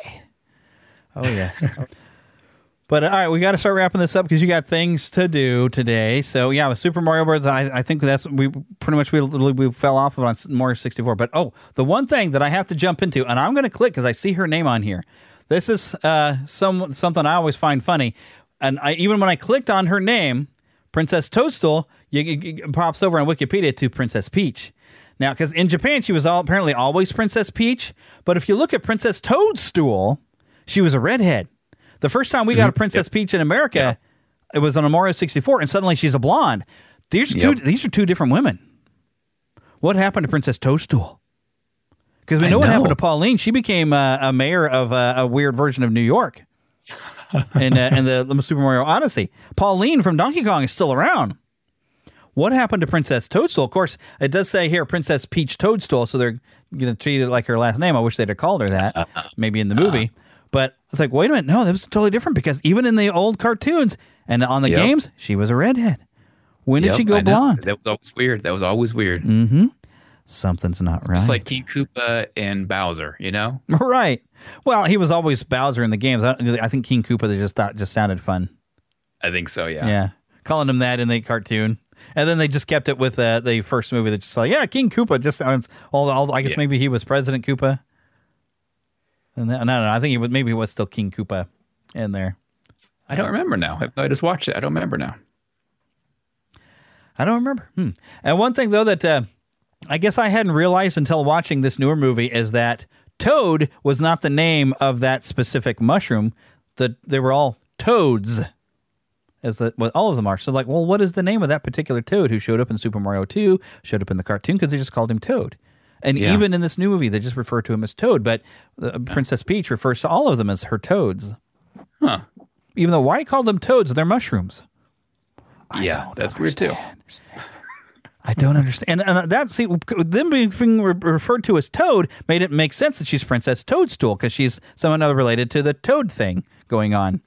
[1.15, 1.63] Oh yes.
[2.87, 5.27] But all right, we got to start wrapping this up because you got things to
[5.27, 6.21] do today.
[6.21, 8.49] So yeah, with Super Mario Bros., I, I think that's we
[8.79, 11.15] pretty much we, we fell off of on Mario 64.
[11.15, 13.71] But oh, the one thing that I have to jump into, and I'm going to
[13.71, 15.03] click because I see her name on here.
[15.47, 18.15] This is uh, some something I always find funny,
[18.59, 20.47] and I even when I clicked on her name,
[20.91, 24.73] Princess Toadstool, you, it pops over on Wikipedia to Princess Peach.
[25.19, 27.93] Now, because in Japan she was all apparently always Princess Peach,
[28.25, 30.19] but if you look at Princess Toadstool,
[30.65, 31.47] she was a redhead.
[32.01, 32.77] The first time we got a Mm-hmm.
[32.77, 33.97] Princess Peach in America,
[34.53, 36.65] it was on a Mario 64, and suddenly she's a blonde.
[37.11, 37.57] These Yep.
[37.59, 38.59] two, these are two different women.
[39.79, 41.21] What happened to Princess Toadstool?
[42.25, 43.37] Because we I know what happened to Pauline.
[43.37, 46.43] She became uh, a mayor of uh, a weird version of New York
[47.59, 49.29] in, uh, in the, the Super Mario Odyssey.
[49.55, 51.37] Pauline from Donkey Kong is still around.
[52.33, 53.63] What happened to Princess Toadstool?
[53.65, 56.39] Of course, it does say here Princess Peach Toadstool, so they're
[56.75, 57.95] going to treat it like her last name.
[57.95, 59.07] I wish they'd have called her that,
[59.37, 60.11] maybe in the movie.
[60.51, 63.09] But it's like, wait a minute, no, that was totally different because even in the
[63.09, 63.97] old cartoons
[64.27, 64.77] and on the Yep.
[64.79, 65.99] games, she was a redhead.
[66.65, 67.63] When did Yep, she go blonde?
[67.63, 68.43] That was always weird.
[68.43, 69.23] That was always weird.
[69.23, 69.67] Mm-hmm.
[70.27, 71.17] Something's not right.
[71.17, 73.61] It's like King Koopa and Bowser, you know?
[73.69, 74.23] right.
[74.65, 76.23] Well, he was always Bowser in the games.
[76.23, 78.49] I, I think King Koopa they just thought just sounded fun.
[79.21, 79.87] I think so, yeah.
[79.87, 80.09] Yeah.
[80.43, 81.79] Calling him that in the cartoon.
[82.15, 84.65] And then they just kept it with uh, the first movie that just like, yeah,
[84.65, 86.57] King Koopa just sounds all, all I guess Yeah.
[86.57, 87.79] maybe he was President Koopa.
[89.35, 91.47] And then, no, no, I think he was maybe he was still King Koopa
[91.93, 92.37] in there.
[93.07, 93.79] I don't remember now.
[93.97, 94.55] I, I just watched it.
[94.55, 95.15] I don't remember now.
[97.17, 97.69] I don't remember.
[97.75, 97.89] Hmm.
[98.23, 99.21] And one thing though that uh,
[99.87, 102.85] I guess I hadn't realized until watching this newer movie is that
[103.19, 106.33] Toad was not the name of that specific mushroom.
[106.77, 108.41] That they were all toads,
[109.43, 110.37] as the, what all of them are.
[110.37, 112.77] So like, well, what is the name of that particular Toad who showed up in
[112.77, 115.57] Super Mario Two, showed up in the cartoon because they just called him Toad.
[116.03, 116.33] And Yeah.
[116.33, 118.23] even in this new movie, they just refer to him as Toad.
[118.23, 118.41] But
[118.81, 121.33] uh, Princess Peach refers to all of them as her toads.
[122.01, 122.19] Huh.
[122.75, 123.93] Even though why call them toads?
[123.93, 124.63] They're mushrooms.
[125.79, 126.75] yeah, that's weird too.
[128.27, 129.01] I don't understand.
[129.01, 133.07] And, and that, see, them being referred to as Toad made it make sense that
[133.07, 137.21] she's Princess Toadstool because she's somehow related to the Toad thing going on.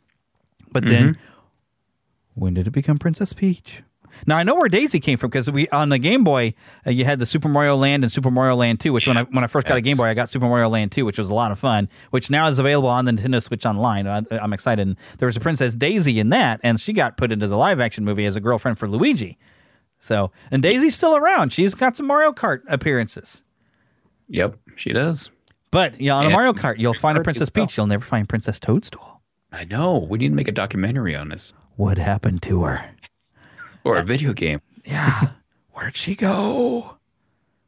[0.73, 1.19] But then,
[2.35, 3.83] when did it become Princess Peach?
[4.27, 6.55] Now I know where Daisy came from because we on the Game Boy
[6.87, 8.93] uh, you had the Super Mario Land and Super Mario Land Two.
[8.93, 10.93] Which when I when I first got a Game Boy, I got Super Mario Land
[10.93, 11.89] Two, which was a lot of fun.
[12.11, 14.07] Which now is available on the Nintendo Switch Online.
[14.07, 14.87] I, I'm excited.
[14.87, 17.81] And there was a Princess Daisy in that, and she got put into the live
[17.81, 19.39] action movie as a girlfriend for Luigi.
[19.99, 21.53] So and Daisy's still around.
[21.53, 23.43] She's got some Mario Kart appearances.
[24.29, 25.31] Yep, she does.
[25.71, 27.51] But yeah, on a Mario Kart, you'll find a Princess.
[27.51, 27.77] Peach.
[27.77, 29.21] You'll never find Princess Toadstool.
[29.53, 30.07] I know.
[30.09, 32.91] We need to make a documentary on this What happened to her?
[33.85, 34.61] or a uh, video game.
[34.85, 35.31] Yeah.
[35.73, 36.97] Where'd she go?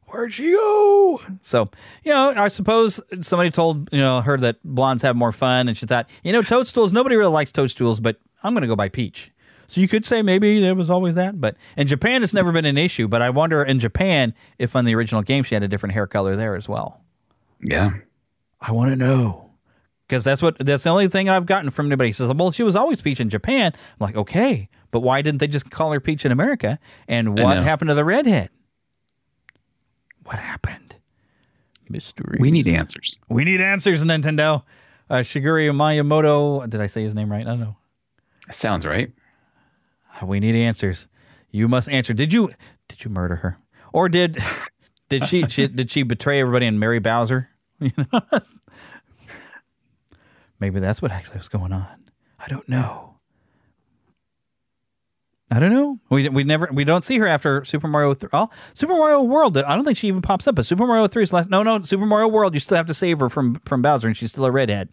[0.07, 1.21] Where'd she go?
[1.41, 1.71] So,
[2.03, 5.77] you know, I suppose somebody told, you know, her that blondes have more fun and
[5.77, 8.89] she thought, you know, toadstools, nobody really likes toadstools, but I'm going to go buy
[8.89, 9.31] peach.
[9.71, 12.65] So you could say maybe there was always that, but in Japan it's never been
[12.65, 15.67] an issue, but I wonder in Japan if on the original game she had a
[15.69, 16.99] different hair color there as well.
[17.63, 17.91] Yeah.
[18.59, 19.51] I want to know.
[20.05, 22.09] Because that's what that's the only thing I've gotten from anybody.
[22.09, 25.39] He says, "Well, she was always Peach in Japan." I'm like, "Okay, but why didn't
[25.39, 28.49] they just call her Peach in America?" And what happened to the redhead?
[30.25, 30.95] What happened?
[31.87, 32.39] Mystery.
[32.41, 33.21] We need answers.
[33.29, 34.63] We need answers, Nintendo.
[35.09, 36.69] Uh, Shigeru Miyamoto.
[36.69, 37.47] Did I say his name right?
[37.47, 37.77] I don't know.
[38.51, 39.13] Sounds right.
[40.23, 41.07] We need answers.
[41.49, 42.13] You must answer.
[42.13, 42.51] Did you
[42.87, 43.57] did you murder her,
[43.93, 44.37] or did
[45.09, 47.49] did she, she did she betray everybody and marry Bowser?
[47.79, 48.21] You know?
[50.59, 51.87] Maybe that's what actually was going on.
[52.39, 53.15] I don't know.
[55.49, 55.99] I don't know.
[56.09, 58.13] We we never we don't see her after Super Mario.
[58.13, 59.57] Th- oh, Super Mario World.
[59.57, 60.55] I don't think she even pops up.
[60.55, 61.49] But Super Mario Three is last.
[61.49, 61.81] No, no.
[61.81, 62.53] Super Mario World.
[62.53, 64.89] You still have to save her from from Bowser, and she's still a redhead.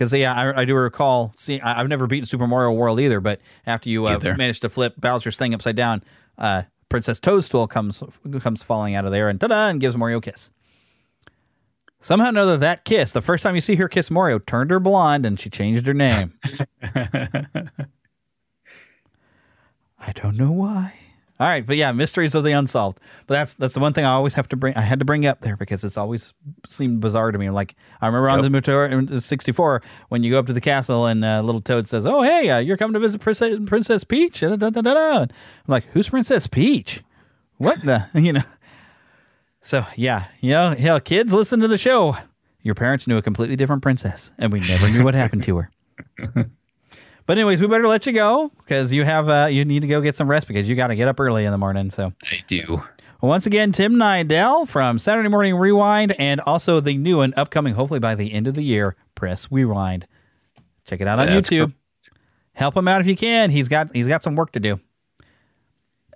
[0.00, 1.34] Because yeah, I, I do recall.
[1.36, 3.20] See, I, I've never beaten Super Mario World either.
[3.20, 6.02] But after you uh, manage to flip Bowser's thing upside down,
[6.38, 8.02] uh, Princess Toadstool comes
[8.40, 10.50] comes falling out of there, and ta-da, and gives Mario a kiss.
[12.00, 14.80] Somehow or another, that kiss, the first time you see her kiss Mario, turned her
[14.80, 16.32] blonde, and she changed her name.
[16.82, 17.82] I
[20.14, 20.98] don't know why.
[21.40, 23.00] All right, but yeah, mysteries of the unsolved.
[23.26, 24.76] But that's that's the one thing I always have to bring.
[24.76, 26.34] I had to bring up there because it's always
[26.66, 27.48] seemed bizarre to me.
[27.48, 29.80] Like I remember on the in sixty four
[30.10, 32.58] when you go up to the castle and uh, little Toad says, "Oh hey, uh,
[32.58, 35.20] you're coming to visit Princess, Princess Peach." Da, da, da, da, da.
[35.22, 35.28] I'm
[35.66, 37.02] like, "Who's Princess Peach?
[37.56, 38.42] What the you know?"
[39.62, 42.18] So yeah, you know, hell, kids, listen to the show.
[42.62, 45.70] Your parents knew a completely different princess, and we never knew what happened to her.
[47.30, 50.00] But anyways, we better let you go because you have uh, you need to go
[50.00, 51.88] get some rest because you got to get up early in the morning.
[51.88, 52.82] So I do.
[53.22, 58.00] once again, Tim Nydell from Saturday Morning Rewind, and also the new and upcoming, hopefully
[58.00, 60.08] by the end of the year, Press Rewind.
[60.86, 61.72] Check it out on That's YouTube.
[62.54, 63.52] help him out if you can.
[63.52, 64.80] He's got he's got some work to do.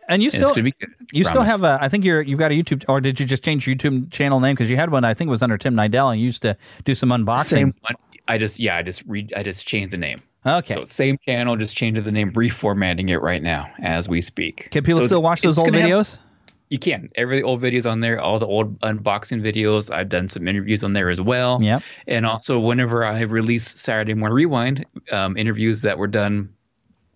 [0.09, 0.75] And you still good.
[1.13, 3.45] you still have a I think you're you've got a YouTube or did you just
[3.45, 5.77] change your YouTube channel name because you had one I think it was under Tim
[5.77, 7.45] Nydell and you used to do some unboxing.
[7.45, 7.95] Same one.
[8.27, 10.21] I just yeah, I just read I just changed the name.
[10.47, 10.75] Okay.
[10.75, 14.69] So same channel, just changing the name, reformatting it right now as we speak.
[14.71, 16.19] Can people So still watch those old gonna have- videos?
[16.71, 17.09] you can.
[17.15, 19.95] Every old videos on there, all the old unboxing videos.
[19.95, 21.61] I've done some interviews on there as well.
[21.63, 21.83] Yep.
[22.09, 26.49] And also, whenever I release Saturday Morning Rewind um, interviews that were done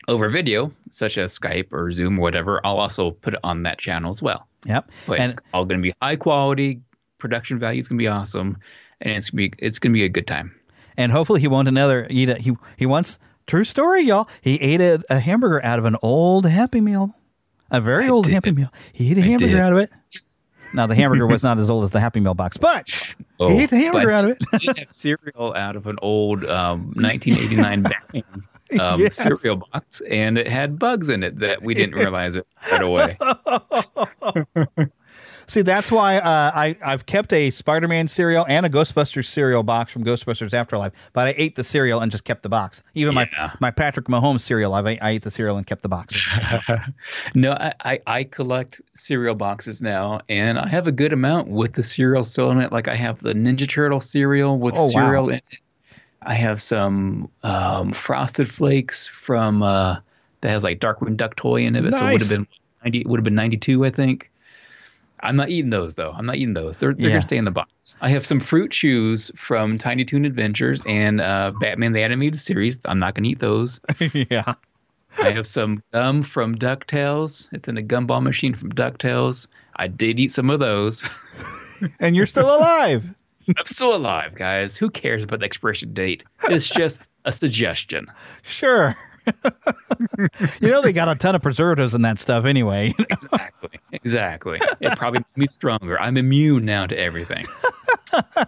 [0.06, 3.78] over video, such as Skype or Zoom or whatever, I'll also put it on that
[3.78, 4.46] channel as well.
[4.66, 4.90] Yep.
[5.06, 6.80] But it's And all going to be high quality.
[7.18, 8.58] Production value is going to be awesome,
[9.00, 10.54] and it's to be it's going to be a good time.
[10.98, 14.28] And hopefully he won't another eat a he he once true story y'all.
[14.42, 17.14] He ate a, a hamburger out of an old happy meal.
[17.70, 18.68] A very old happy meal.
[18.92, 19.60] He ate a hamburger did.
[19.60, 19.90] out of it.
[20.74, 22.86] Now the hamburger was not as old as the happy meal box but
[23.38, 24.60] he ate the hamburger Oh, out of it.
[24.60, 28.22] he cereal out of an old um, 1989 Batman
[28.80, 29.16] um, Yes.
[29.16, 33.16] cereal box, and it had bugs in it that we didn't realize it right away.
[35.48, 39.92] See, that's why uh, I I've kept a Spider-Man cereal and a Ghostbusters cereal box
[39.92, 42.82] from Ghostbusters Afterlife, but I ate the cereal and just kept the box.
[42.94, 46.18] Even my my Patrick Mahomes cereal, I've, I ate the cereal and kept the box.
[47.34, 51.72] no, I, I, I collect cereal boxes now, and I have a good amount with
[51.72, 52.70] the cereal still in it.
[52.70, 54.90] Like I have the Ninja Turtle cereal with Oh, wow.
[54.90, 55.44] cereal in it.
[56.22, 59.96] I have some um, Frosted Flakes from uh,
[60.42, 61.90] that has like Darkwing Duck toy in it.
[61.92, 62.46] So it would have been
[62.84, 63.04] ninety.
[63.06, 64.30] Would have been ninety two, I think.
[65.20, 66.12] I'm not eating those though.
[66.12, 66.78] I'm not eating those.
[66.78, 67.16] They're, they're Yeah.
[67.16, 67.96] gonna stay in the box.
[68.00, 72.78] I have some fruit chews from Tiny Toon Adventures and uh, Batman the Animated Series.
[72.84, 73.80] I'm not gonna eat those.
[74.12, 74.54] yeah.
[75.22, 77.48] I have some gum from DuckTales.
[77.52, 79.48] It's in a gumball machine from DuckTales.
[79.76, 81.02] I did eat some of those.
[82.00, 83.12] and you're still alive.
[83.58, 84.76] I'm still alive, guys.
[84.76, 86.22] Who cares about the expiration date?
[86.44, 88.06] It's just a suggestion.
[88.42, 88.94] Sure.
[90.60, 92.92] you know they got a ton of preservatives in that stuff anyway.
[92.98, 93.80] Exactly.
[93.92, 94.60] Exactly.
[94.80, 96.00] It probably made me stronger.
[96.00, 97.46] I'm immune now to everything.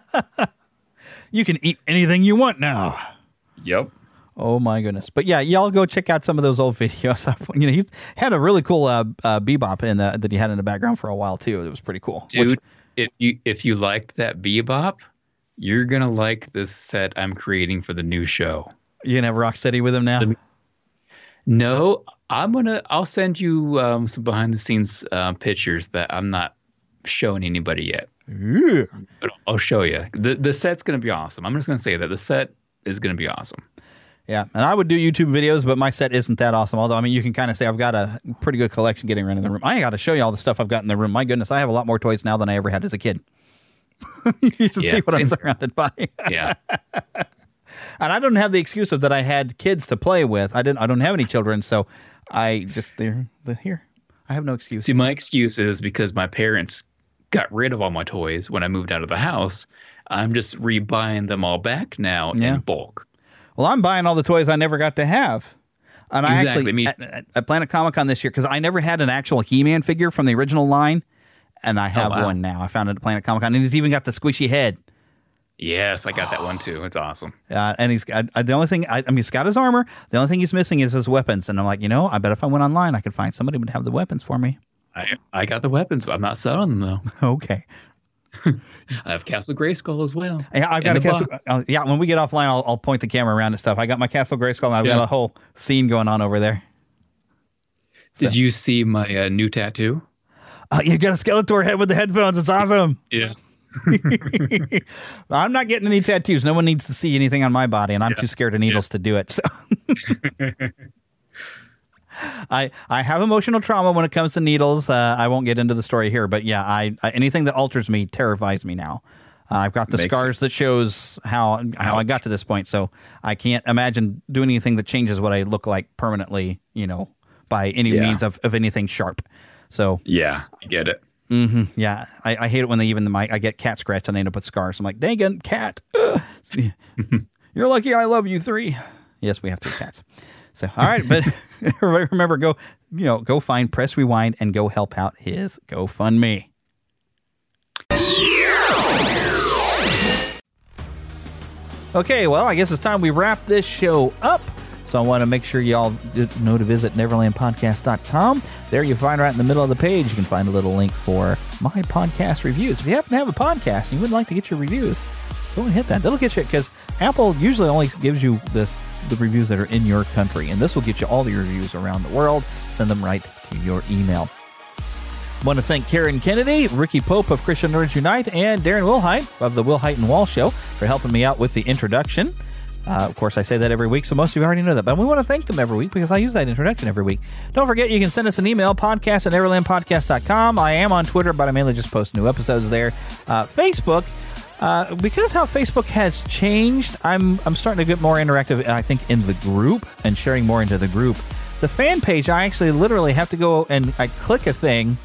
[1.31, 2.99] you can eat anything you want now.
[3.65, 3.91] Yep.
[4.37, 5.11] Oh my goodness!
[5.11, 7.47] But yeah, y'all go check out some of those old videos.
[7.55, 10.51] you know, he's had a really cool uh, uh, bebop in the that he had
[10.51, 11.63] in the background for a while too.
[11.63, 12.27] It was pretty cool.
[12.31, 12.59] Dude,
[12.97, 14.97] if you if you liked that bebop,
[15.59, 18.73] you're gonna like this set I'm creating for the new show.
[19.05, 20.21] You gonna have Rocksteady with him now?
[21.47, 22.83] No, I'm gonna.
[22.91, 26.55] I'll send you um, some behind the scenes uh, pictures that I'm not
[27.05, 28.09] showing anybody yet.
[29.21, 30.07] But I'll show you.
[30.13, 31.45] the The set's gonna be awesome.
[31.45, 32.51] I'm just gonna say that the set
[32.85, 33.61] is gonna be awesome.
[34.29, 36.79] Yeah, and I would do YouTube videos, but my set isn't that awesome.
[36.79, 39.25] Although, I mean, you can kind of say I've got a pretty good collection getting
[39.27, 39.63] around in the room.
[39.65, 41.11] I got to show you all the stuff I've got in the room.
[41.11, 42.99] My goodness, I have a lot more toys now than I ever had as a
[42.99, 43.19] kid.
[44.41, 45.91] you should Yeah, see what I'm surrounded by.
[46.31, 46.55] Yeah.
[48.01, 50.55] and I don't have the excuse of that I had kids to play with.
[50.57, 50.79] I didn't.
[50.79, 51.87] I don't have any children, so
[52.31, 53.83] I just they're, they're here.
[54.29, 54.85] I have no excuse.
[54.85, 56.83] See, my excuse is because my parents
[57.31, 59.67] got rid of all my toys when I moved out of the house.
[60.09, 62.55] I'm just rebuying them all back now Yeah.
[62.55, 63.07] in bulk.
[63.57, 65.57] Well, I'm buying all the toys I never got to have.
[66.13, 68.59] And I Exactly, actually me- at, at- at Planet Comic Con this year because I
[68.59, 71.05] never had an actual He-Man figure from the original line,
[71.63, 72.25] and I oh, have Oh, wow.
[72.25, 72.61] one now.
[72.63, 74.77] I found it at Planet Comic Con, and he's even got the squishy head.
[75.63, 76.85] Yes, I got that one too.
[76.85, 77.33] It's awesome.
[77.51, 78.87] Uh, and he's got uh, the only thing.
[78.87, 79.85] I, I mean, he's got his armor.
[80.09, 81.49] The only thing he's missing is his weapons.
[81.49, 83.57] And I'm like, you know, I bet if I went online, I could find somebody
[83.57, 84.59] who would have the weapons for me.
[84.97, 87.29] I I got the weapons, but I'm not selling them though.
[87.35, 87.65] Okay.
[88.47, 90.45] I have Castle Grayskull as well.
[90.55, 91.27] Yeah, I've got a castle.
[91.47, 93.77] Uh, yeah, when we get offline, I'll, I'll point the camera around and stuff.
[93.79, 94.95] I got my Castle Grayskull, and I've Yeah.
[94.97, 96.63] got a whole scene going on over there.
[98.19, 100.03] Did you see my uh, new tattoo?
[100.71, 102.39] Uh, you got a Skeletor head with the headphones.
[102.39, 102.99] It's awesome.
[103.11, 103.35] Yeah.
[105.31, 106.45] I'm not getting any tattoos.
[106.45, 108.89] No one needs to see anything on my body, and I'm too scared of needles
[108.91, 109.31] to do it.
[109.31, 109.43] So.
[112.51, 114.91] I I have emotional trauma when it comes to needles.
[114.91, 117.89] Uh, I won't get into the story here, but yeah, I, I anything that alters
[117.89, 119.03] me terrifies me now.
[119.51, 122.69] Uh, I've got the Makes scars that shows how how I got to this point,
[122.69, 122.91] so
[123.23, 126.61] I can't imagine doing anything that changes what I look like permanently.
[126.75, 127.09] You know,
[127.49, 128.03] by any Yeah.
[128.03, 129.23] means of, of anything sharp.
[129.69, 131.03] So Yeah, I get it.
[131.31, 133.33] Hmm Yeah, I, I hate it when they even the mic.
[133.33, 134.79] I get cat scratch and they end up with scars.
[134.81, 135.81] I'm like, dang it, cat.
[137.55, 138.77] You're lucky I love you three.
[139.21, 140.03] Yes, we have three cats.
[140.53, 141.25] So all right, but
[141.81, 142.57] remember go
[142.93, 146.47] you know go find press rewind and go help out his GoFundMe.
[151.93, 154.43] Okay, well, I guess it's time we wrap this show up.
[154.91, 155.95] So I want to make sure y'all
[156.41, 158.43] know to visit neverlandpodcast.com.
[158.71, 160.75] There you find right in the middle of the page, you can find a little
[160.75, 162.81] link for my podcast reviews.
[162.81, 165.01] If you happen to have a podcast and you would like to get your reviews,
[165.55, 166.03] go and hit that.
[166.03, 168.77] That'll get you because Apple usually only gives you this
[169.09, 170.51] the reviews that are in your country.
[170.51, 172.43] And this will get you all the reviews around the world.
[172.71, 174.29] Send them right to your email.
[175.41, 179.41] I Want to thank Karen Kennedy, Ricky Pope of Christian Nerds Unite, and Darren Wilhite
[179.41, 182.35] of the Wilhite and Wall Show for helping me out with the introduction.
[182.91, 184.83] Uh, of course, I say that every week, so most of you already know that.
[184.83, 187.21] But we want to thank them every week because I use that introduction every week.
[187.53, 190.59] Don't forget, you can send us an email, podcast at neverlandpodcast.com.
[190.59, 192.89] I am on Twitter, but I mainly just post new episodes there.
[193.29, 194.05] Uh, Facebook,
[194.61, 199.09] uh, because how Facebook has changed, I'm, I'm starting to get more interactive, I think,
[199.09, 201.15] in the group and sharing more into the group.
[201.61, 204.99] The fan page, I actually literally have to go and I click a thing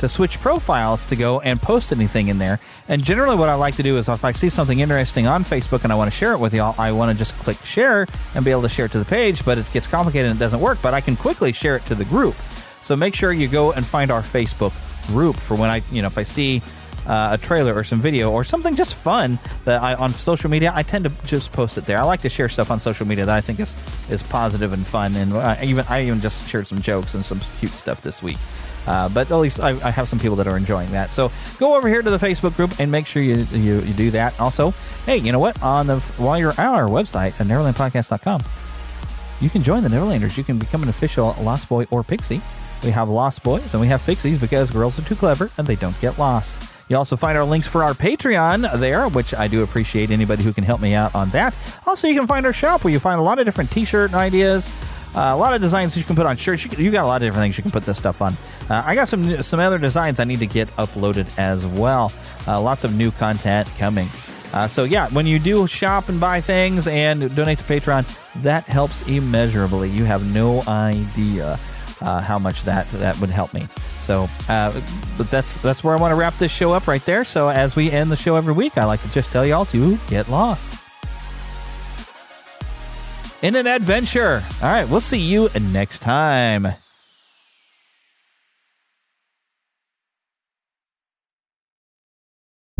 [0.00, 2.58] to switch profiles to go and post anything in there.
[2.88, 5.84] And generally, what I like to do is if I see something interesting on Facebook
[5.84, 8.44] and I want to share it with y'all, I want to just click share and
[8.44, 9.44] be able to share it to the page.
[9.44, 10.78] But it gets complicated and it doesn't work.
[10.82, 12.34] But I can quickly share it to the group.
[12.80, 14.72] So make sure you go and find our Facebook
[15.08, 16.62] group for when I, you know, if I see
[17.06, 20.72] uh, a trailer or some video or something just fun that I on social media,
[20.74, 21.98] I tend to just post it there.
[21.98, 23.74] I like to share stuff on social media that I think is
[24.08, 25.14] is positive and fun.
[25.16, 28.38] And I even I even just shared some jokes and some cute stuff this week.
[28.86, 31.10] Uh, but at least I, I, have some people that are enjoying that.
[31.10, 34.10] So go over here to the Facebook group and make sure you, you, you do
[34.12, 34.38] that.
[34.40, 34.70] Also,
[35.04, 35.62] hey, you know what?
[35.62, 38.42] On the while you're on our website at neverlandpodcast.com,
[39.40, 40.36] you can join the Neverlanders.
[40.36, 42.40] You can become an official Lost Boy or Pixie.
[42.82, 45.76] We have Lost Boys and we have Pixies because girls are too clever and they
[45.76, 46.56] don't get lost.
[46.90, 50.52] You also find our links for our Patreon there, which I do appreciate anybody who
[50.52, 51.54] can help me out on that.
[51.86, 54.68] Also, you can find our shop where you find a lot of different t-shirt ideas,
[55.14, 56.64] uh, a lot of designs you can put on shirts.
[56.64, 58.36] You, you, got a lot of different things you can put this stuff on.
[58.68, 62.12] Uh, I got some some other designs I need to get uploaded as well.
[62.46, 64.08] Uh, lots of new content coming.
[64.52, 68.06] Uh, so yeah, when you do shop and buy things and donate to Patreon,
[68.42, 69.90] that helps immeasurably.
[69.90, 71.58] You have no idea
[72.00, 73.66] uh, how much that that would help me.
[74.00, 74.80] So, uh,
[75.18, 77.24] but that's that's where I want to wrap this show up right there.
[77.24, 79.96] So as we end the show every week, I like to just tell y'all to
[80.08, 80.79] get lost
[83.42, 84.42] in an adventure.
[84.62, 86.74] All right, we'll see you next time.